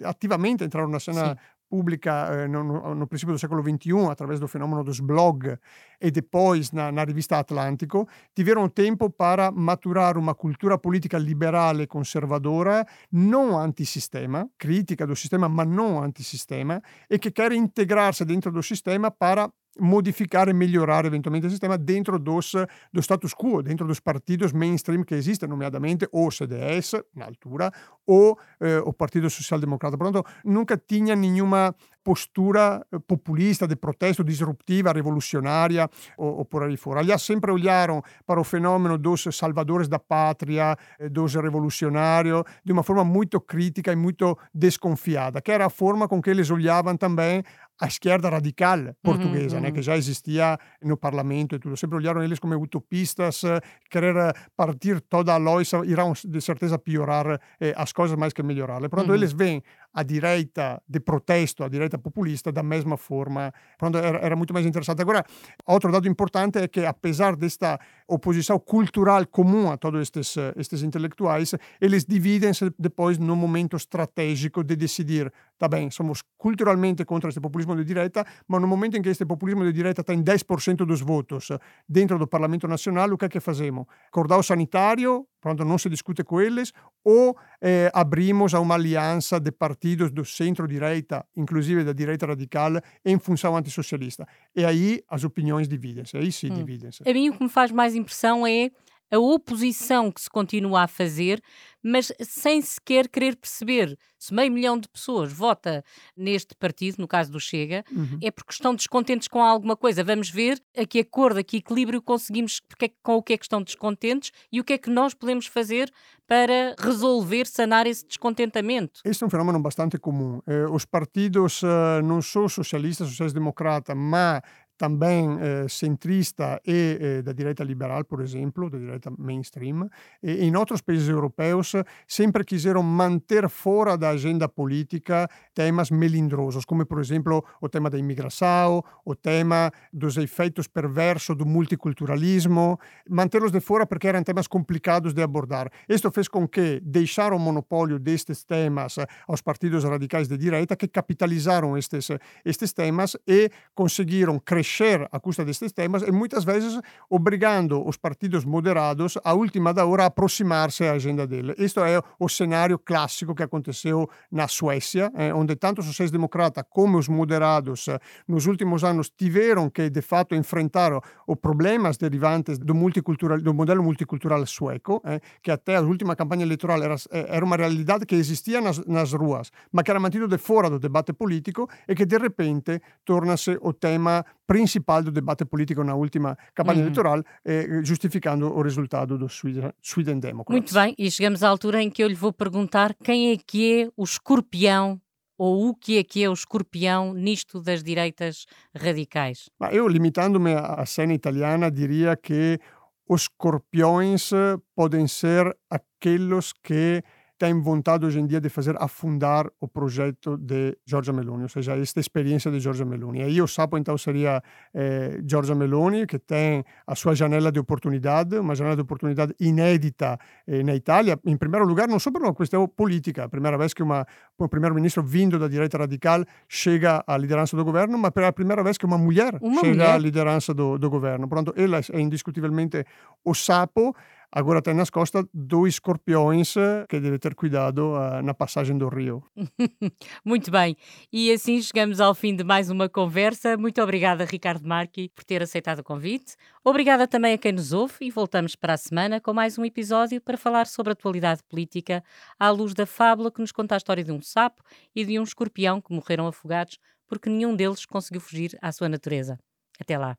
ativamente, 0.05 0.65
entraram 0.65 0.89
na 0.89 1.01
cena 1.01 1.31
Sim. 1.31 1.37
Pública 1.73 2.29
eh, 2.31 2.49
no, 2.49 2.63
no, 2.63 2.95
no 2.95 3.07
princípio 3.07 3.33
do 3.33 3.39
século 3.39 3.63
XXI, 3.63 4.11
através 4.11 4.39
do 4.39 4.47
fenômeno 4.47 4.85
dos 4.85 5.01
blog 5.01 5.57
e 5.99 6.11
depois 6.11 6.71
na, 6.71 6.93
na 6.93 7.03
rivista 7.03 7.39
Atlântico, 7.39 8.07
tiveram 8.35 8.69
tempo 8.69 9.09
para 9.09 9.51
maturar 9.51 10.19
uma 10.19 10.35
cultura 10.35 10.77
política 10.77 11.17
liberal 11.17 11.81
e 11.81 11.87
conservadora, 11.87 12.87
não 13.11 13.59
antissistema, 13.59 14.47
crítica 14.59 15.07
do 15.07 15.17
sistema, 15.17 15.49
ma 15.49 15.65
não 15.65 16.03
antissistema, 16.03 16.83
e 17.09 17.19
che 17.19 17.31
quer 17.33 17.53
integrarsi 17.53 18.27
dentro 18.27 18.53
do 18.53 18.63
sistema 18.63 19.11
para 19.11 19.51
modificar 19.79 20.49
e 20.49 20.53
melhorar 20.53 21.05
eventualmente 21.05 21.47
il 21.47 21.51
sistema 21.51 21.77
dentro 21.79 22.19
dos, 22.19 22.55
do 22.91 23.01
status 23.01 23.35
quo, 23.35 23.63
dentro 23.63 23.87
dos 23.87 24.01
partidos 24.01 24.53
mainstream 24.53 25.05
che 25.05 25.17
esistono, 25.17 25.53
nomeadamente 25.53 26.07
o 26.13 26.31
CDS, 26.31 27.01
in 27.15 27.23
altura, 27.23 27.73
o 28.05 28.37
eh, 28.61 28.79
o 28.85 28.93
Partito 28.93 29.29
Social 29.29 29.61
Democrata. 29.61 29.97
Portanto, 29.97 30.27
nunca 30.45 30.77
tinha 30.77 31.15
nenhuma 31.17 31.75
postura 32.03 32.85
eh, 32.93 32.99
populista, 32.99 33.67
de 33.67 33.77
protesto, 33.77 34.25
disruptiva, 34.25 34.93
revolucionária 34.93 35.89
ou, 36.17 36.39
ou 36.39 36.45
por 36.45 36.63
aí. 36.63 36.77
Aliás, 36.97 37.23
sempre 37.23 37.51
olharam 37.51 38.03
para 38.27 38.41
o 38.41 38.45
fenômeno 38.45 38.99
dos 38.99 39.29
salvadores 39.33 39.89
da 39.89 39.99
pátria, 39.99 40.77
eh, 40.99 41.09
dos 41.09 41.35
revolucionários, 41.35 42.43
de 42.65 42.73
uma 42.73 42.83
forma 42.83 43.05
muito 43.05 43.41
crítica 43.41 43.93
e 43.93 43.97
muito 43.97 44.37
desconfiada, 44.53 45.41
que 45.41 45.53
era 45.53 45.67
a 45.67 45.71
forma 45.71 46.09
com 46.09 46.21
que 46.21 46.31
eles 46.31 46.51
olhavam 46.51 46.97
também 46.97 47.43
a 47.81 47.87
esquerda 47.87 48.29
radical 48.29 48.95
portuguesa, 49.03 49.57
uhum. 49.57 49.63
né, 49.63 49.71
que 49.73 49.83
já 49.83 49.97
existia 49.97 50.59
no 50.83 50.97
parlamento 50.97 51.57
e 51.57 51.59
tudo. 51.59 51.77
Sempre 51.77 51.97
olharam 51.97 52.23
eles 52.23 52.39
como 52.39 52.55
utopistas, 52.55 53.43
querer 53.91 54.15
partir 54.57 55.01
toda 55.01 55.35
a 55.35 55.37
loiça, 55.37 55.85
irão 55.85 56.13
de 56.13 56.41
certeza 56.41 56.79
piorar 56.79 57.41
eh, 57.61 57.75
as 57.77 57.93
coisas 57.93 58.17
mais 58.17 58.33
que 58.33 58.43
melhorá-las. 58.43 58.89
Portanto, 58.89 59.09
Uhum. 59.11 59.17
eles 59.17 59.33
veem 59.33 59.63
a 59.93 60.03
direita 60.03 60.83
de 60.89 61.01
protesto, 61.01 61.65
a 61.65 61.69
direita 61.69 61.99
populista, 61.99 62.51
da 62.51 62.63
mesma 62.63 62.97
forma. 62.97 63.53
Portanto, 63.79 64.03
era, 64.03 64.19
era 64.19 64.37
muito 64.37 64.55
mais 64.55 64.65
interessante. 64.65 65.03
Agora, 65.03 65.25
outro 65.67 65.93
dado 65.93 66.09
importante 66.09 66.59
é 66.59 66.69
que, 66.69 66.85
apesar 66.85 67.37
desta 67.37 67.79
oposição 68.09 68.59
cultural 68.59 69.27
comum 69.27 69.71
a 69.71 69.77
todos 69.77 70.01
estes, 70.03 70.37
estes 70.57 70.83
intelectuais, 70.83 71.55
eles 71.81 72.05
dividem-se 72.05 72.73
depois 72.79 73.19
no 73.19 73.37
momento 73.37 73.77
estratégico 73.77 74.65
de 74.65 74.77
decidir, 74.77 75.33
tá 75.59 75.69
bem, 75.69 75.91
somos 75.91 76.23
culturalmente 76.39 77.05
contra 77.05 77.29
este 77.29 77.41
populismo 77.41 77.77
de 77.77 77.85
direita, 77.85 78.25
mas 78.49 78.61
no 78.61 78.67
momento 78.67 78.97
em 78.97 79.03
que 79.03 79.09
este 79.09 79.25
populismo 79.27 79.65
de 79.65 79.73
direita 79.73 80.03
tem 80.03 80.23
10% 80.23 80.87
dos 80.87 81.01
votos 81.01 81.49
dentro 81.89 82.19
do 82.19 82.27
Parlamento 82.27 82.67
Nacional, 82.67 83.13
o 83.13 83.19
que 83.19 83.27
é 83.27 83.29
que 83.29 83.41
fazemos? 83.41 83.87
Cordão 84.11 84.43
sanitário, 84.43 85.27
pronto, 85.41 85.65
não 85.65 85.77
se 85.77 85.89
discute 85.89 86.25
com 86.25 86.41
eles, 86.41 86.73
ou 87.05 87.37
eh, 87.63 87.91
abrimos 87.95 88.53
a 88.55 88.61
uma 88.61 88.75
aliança 88.75 89.39
de 89.39 89.53
partidos 89.53 90.11
do 90.11 90.25
centro-direita, 90.25 91.25
inclusive 91.37 91.85
da 91.85 91.93
direita 91.93 92.27
radical, 92.27 92.73
em 93.05 93.19
função 93.19 93.57
antissocialista. 93.57 94.27
E 94.55 94.65
aí 94.65 95.01
as 95.09 95.23
opiniões 95.23 95.69
dividem-se, 95.69 96.17
aí 96.17 96.33
sim 96.33 96.51
Hum. 96.51 96.57
dividem-se. 96.57 97.09
A 97.09 97.15
mim 97.15 97.29
o 97.29 97.35
que 97.35 97.43
me 97.45 97.49
faz 97.49 97.71
mais 97.71 97.95
impressão 97.95 98.45
é 98.47 98.71
a 99.13 99.19
oposição 99.19 100.11
que 100.11 100.21
se 100.21 100.31
continua 100.31 100.83
a 100.83 100.89
fazer, 100.89 101.43
mas 101.83 102.13
sem 102.21 102.63
sequer 102.63 103.09
querer 103.09 103.37
perceber 103.37 103.99
se 104.19 104.33
meio 104.33 104.53
milhão 104.53 104.79
de 104.79 104.89
pessoas 104.89 105.33
vota 105.33 105.85
neste 106.17 106.55
partido, 106.55 106.97
no 107.01 107.09
caso 107.09 107.31
do 107.33 107.41
Chega, 107.41 107.85
Uhum. 107.91 108.19
é 108.23 108.31
porque 108.31 108.53
estão 108.53 108.73
descontentes 108.73 109.27
com 109.27 109.43
alguma 109.43 109.77
coisa. 109.77 110.05
Vamos 110.05 110.31
ver 110.31 110.63
a 110.77 110.87
que 110.87 111.01
acordo, 111.01 111.41
a 111.41 111.43
que 111.43 111.57
equilíbrio 111.57 112.01
conseguimos, 112.01 112.61
porque 112.61 112.85
é 112.85 112.91
com 113.03 113.17
o 113.17 113.23
que 113.23 113.33
é 113.33 113.37
que 113.37 113.45
estão 113.45 113.61
descontentes 113.61 114.31
e 114.53 114.61
o 114.61 114.65
que 114.65 114.75
é 114.75 114.79
que 114.79 114.89
nós 114.89 115.13
podemos 115.13 115.47
fazer 115.47 115.93
para 116.27 116.75
resolver, 116.79 117.47
sanar 117.49 117.85
esse 117.87 118.07
descontentamento. 118.07 119.01
Este 119.05 119.25
é 119.25 119.27
um 119.27 119.31
fenômeno 119.31 119.61
bastante 119.61 119.99
comum. 119.99 120.41
Eh, 120.47 120.67
os 120.71 120.85
partidos 120.85 121.61
eh, 121.65 122.01
não 122.03 122.23
só 122.23 122.49
socialistas, 122.49 123.09
sociais-democratas, 123.09 123.97
mas 123.97 124.41
também 124.77 125.39
eh, 125.41 125.67
centrista 125.69 126.61
e 126.67 126.99
eh, 127.01 127.23
da 127.23 127.33
direita 127.33 127.63
liberal, 127.63 128.05
por 128.05 128.21
exemplo, 128.21 128.69
da 128.69 128.79
direita 128.79 129.13
mainstream, 129.17 129.89
e 130.23 130.45
em 130.45 130.57
outros 130.57 130.81
países 130.81 131.09
europeus 131.09 131.73
sempre 132.07 132.45
quiseram 132.45 132.83
manter 132.83 133.49
fora 133.49 133.97
da 133.97 134.11
agenda 134.11 134.49
política 134.49 135.29
temas 135.55 135.91
melindrosos, 135.91 136.65
como 136.65 136.85
por 136.85 136.99
exemplo 137.01 137.45
o 137.61 137.69
tema 137.69 137.89
da 137.89 137.99
imigração, 137.99 138.83
o 139.05 139.15
tema 139.15 139.71
dos 139.93 140.17
efeitos 140.17 140.67
perversos 140.67 141.37
do 141.37 141.47
multiculturalismo, 141.47 142.79
mantê-los 143.09 143.53
de 143.53 143.61
fora 143.61 143.87
porque 143.87 144.09
eram 144.09 144.23
temas 144.23 144.49
complicados 144.49 145.15
de 145.15 145.23
abordar. 145.23 145.71
Isto 145.89 146.11
fez 146.11 146.27
com 146.27 146.49
que 146.49 146.81
deixaram 146.83 147.37
o 147.37 147.41
monopólio 147.41 147.99
destes 147.99 148.43
temas 148.43 148.97
aos 149.29 149.41
partidos 149.41 149.85
radicais 149.85 150.27
de 150.27 150.37
direita 150.37 150.75
que 150.75 150.89
capitalizaram 150.89 151.77
estes, 151.79 152.09
estes 152.45 152.73
temas 152.73 153.17
e 153.27 153.51
conseguiram 153.75 154.39
crescer 154.39 154.62
crescer 154.63 155.09
a 155.11 155.19
custa 155.19 155.45
destes 155.45 155.73
temas 155.73 156.03
e 156.03 156.13
muitas 156.13 156.45
vezes 156.45 156.81
obrigando 157.11 157.85
os 157.85 157.97
partidos 157.97 158.45
moderados 158.45 159.19
a 159.25 159.35
última 159.35 159.75
da 159.75 159.85
hora 159.85 160.05
a 160.05 160.07
aproximar-se 160.07 160.85
à 160.85 160.93
agenda 160.93 161.27
dele. 161.27 161.53
Isto 161.59 161.81
é 161.81 162.01
o 162.19 162.29
cenário 162.29 162.79
clássico 162.79 163.35
que 163.35 163.43
aconteceu 163.43 164.09
na 164.31 164.47
Suécia, 164.47 165.11
eh, 165.17 165.35
onde 165.35 165.57
tanto 165.57 165.81
os 165.81 165.87
sociais-democratas 165.87 166.65
como 166.71 166.97
os 166.97 167.09
moderados 167.09 167.89
eh, 167.89 167.99
nos 168.29 168.47
últimos 168.47 168.85
anos 168.85 169.11
tiveram 169.11 169.69
que, 169.69 169.91
de 169.91 170.01
fato, 170.01 170.35
enfrentar 170.35 170.93
os 171.27 171.37
problemas 171.37 171.97
derivantes 171.97 172.59
do, 172.59 172.75
multicultural, 172.75 173.41
do 173.41 173.53
modelo 173.53 173.83
multicultural 173.83 174.47
sueco, 174.47 175.03
eh, 175.05 175.21
que 175.43 175.51
até 175.51 175.77
a 175.77 175.81
última 175.81 176.15
campanha 176.15 176.45
eleitoral 176.45 176.81
era, 176.81 176.95
eh, 177.11 177.27
era 177.29 177.45
uma 177.45 177.57
realidade 177.57 178.07
que 178.07 178.15
existia 178.15 178.61
nas, 178.61 178.79
nas 178.87 179.13
ruas, 179.13 179.51
mas 179.73 179.85
que 179.85 179.91
era 179.91 179.99
mantido 179.99 180.29
de 180.29 180.39
fora 180.39 180.71
do 180.71 180.79
debate 180.79 181.13
político 181.13 181.69
e 181.89 181.95
que, 181.97 182.07
de 182.07 182.19
repente, 182.19 182.81
torna-se 183.05 183.59
o 183.61 183.73
tema 183.73 184.25
principal 184.53 185.03
do 185.03 185.11
debate 185.11 185.47
político 185.47 185.83
na 185.83 185.95
última 185.95 186.37
campanha 186.55 186.81
uhum. 186.81 186.85
eleitoral, 186.85 187.23
eh, 187.43 187.81
justificando 187.83 188.53
o 188.53 188.61
resultado 188.61 189.17
do 189.17 189.27
Sweden, 189.27 189.73
Sweden 189.81 190.21
Democrats. 190.21 190.53
Muito 190.53 190.75
bem, 190.75 190.95
e 190.99 191.11
chegamos 191.11 191.43
à 191.43 191.49
altura 191.49 191.81
em 191.83 191.89
que 191.89 192.05
eu 192.05 192.09
lhe 192.09 192.15
vou 192.15 192.35
perguntar 192.35 192.95
quem 193.03 193.33
é 193.33 193.37
que 193.39 193.83
é 193.83 193.91
o 193.97 194.05
escorpião 194.05 195.01
ou 195.39 195.71
o 195.71 195.75
que 195.75 195.97
é 195.97 196.05
que 196.05 196.23
é 196.23 196.29
o 196.29 196.35
escorpião 196.35 197.15
nisto 197.15 197.63
das 197.63 197.83
direitas 197.83 198.45
radicais? 198.77 199.49
Eu, 199.71 199.89
limitando-me 199.89 200.53
à 200.53 200.85
cena 200.85 201.15
italiana, 201.15 201.71
diria 201.71 202.15
que 202.15 202.61
os 203.09 203.23
escorpiões 203.23 204.31
podem 204.77 205.09
ser 205.09 205.57
aqueles 205.71 206.53
que 206.63 207.03
tem 207.43 207.61
vontade 207.61 208.07
hoje 208.07 208.21
em 208.21 208.27
dia 208.29 208.41
de 208.41 208.49
fazer 208.49 208.77
afundar 208.79 209.51
o 209.61 209.67
projeto 209.67 210.37
de 210.37 210.79
Giorgia 210.87 211.13
Meloni, 211.13 211.43
ou 211.43 211.49
seja, 211.49 211.77
esta 211.77 211.99
experiência 211.99 212.53
de 212.53 212.61
Giorgia 212.61 212.85
Meloni. 212.85 213.19
E 213.19 213.23
aí 213.25 213.43
o 213.43 213.49
sapo 213.49 213.77
então 213.77 213.99
seria 213.99 214.41
eh, 214.73 215.21
Giorgia 215.27 215.53
Meloni, 215.53 216.07
que 216.07 216.21
tem 216.21 216.65
a 216.87 216.95
sua 216.95 217.17
janela 217.17 217.51
de 217.51 217.59
oportunidade, 217.59 218.39
uma 218.39 218.55
janela 218.55 218.77
de 218.77 218.83
oportunidade 218.83 219.35
inédita 219.41 220.21
eh, 220.47 220.63
na 220.63 220.73
Itália, 220.77 221.19
em 221.27 221.37
primeiro 221.37 221.67
lugar 221.67 221.89
não 221.89 221.99
só 221.99 222.13
por 222.13 222.23
uma 222.23 222.33
questão 222.33 222.69
política, 222.69 223.25
a 223.25 223.29
primeira 223.29 223.59
vez 223.59 223.75
que 223.75 223.83
uma, 223.83 224.07
um 224.39 224.47
primeiro-ministro 224.47 225.03
vindo 225.03 225.37
da 225.37 225.49
direita 225.49 225.79
radical 225.79 226.25
chega 226.49 227.03
à 227.05 227.19
liderança 227.19 227.57
do 227.57 227.65
governo, 227.65 227.99
mas 227.99 228.13
pela 228.13 228.33
primeira 228.33 228.63
vez 228.63 228.79
que 228.79 228.87
uma 228.87 228.99
mulher 228.99 229.37
uma 229.43 229.63
chega 229.63 229.73
mulher. 229.73 229.91
à 229.91 229.99
liderança 229.99 230.55
do, 230.55 230.79
do 230.79 230.89
governo. 230.89 231.27
Portanto, 231.27 231.53
ela 231.57 231.81
é 231.93 232.01
indiscutivelmente 232.01 232.85
o 233.25 233.35
sapo 233.35 233.93
Agora 234.35 234.63
tem 234.63 234.73
nas 234.73 234.89
costas 234.89 235.27
dois 235.35 235.75
escorpiões 235.75 236.57
eh, 236.57 236.87
que 236.89 236.99
deve 236.99 237.19
ter 237.19 237.35
cuidado 237.35 237.93
uh, 237.93 238.23
na 238.23 238.33
passagem 238.33 238.79
do 238.79 238.89
rio. 238.89 239.23
Muito 240.25 240.51
bem. 240.51 240.75
E 241.13 241.31
assim 241.31 241.61
chegamos 241.61 242.01
ao 242.01 242.15
fim 242.15 242.35
de 242.35 242.43
mais 242.43 242.71
uma 242.71 242.89
conversa. 242.89 243.59
Muito 243.59 243.83
obrigada, 243.83 244.25
Ricardo 244.25 244.67
Marchi, 244.67 245.11
por 245.15 245.23
ter 245.23 245.43
aceitado 245.43 245.81
o 245.81 245.85
convite. 245.85 246.35
Obrigada 246.65 247.07
também 247.07 247.35
a 247.35 247.39
quem 247.39 247.53
nos 247.53 247.75
ouve 247.75 247.95
e 248.01 248.11
voltamos 248.11 248.57
para 248.57 248.73
a 248.73 248.79
semana 248.79 249.21
com 249.21 249.35
mais 249.35 249.59
um 249.59 249.67
episódio 249.67 250.19
para 250.19 250.39
falar 250.39 250.67
sobre 250.67 250.93
a 250.93 250.95
atualidade 250.95 251.43
política 251.43 252.03
à 252.41 252.49
luz 252.49 252.73
da 252.73 252.87
fábula 252.87 253.31
que 253.31 253.41
nos 253.43 253.53
conta 253.53 253.75
a 253.75 253.77
história 253.77 254.03
de 254.03 254.13
um 254.13 254.23
sapo 254.23 254.63
e 254.97 255.05
de 255.05 255.19
um 255.19 255.25
escorpião 255.25 255.79
que 255.79 255.93
morreram 255.93 256.27
afogados 256.27 256.79
porque 257.07 257.29
nenhum 257.29 257.55
deles 257.55 257.85
conseguiu 257.85 258.23
fugir 258.23 258.59
à 258.63 258.73
sua 258.73 258.89
natureza. 258.89 259.39
Até 259.79 259.99
lá. 259.99 260.17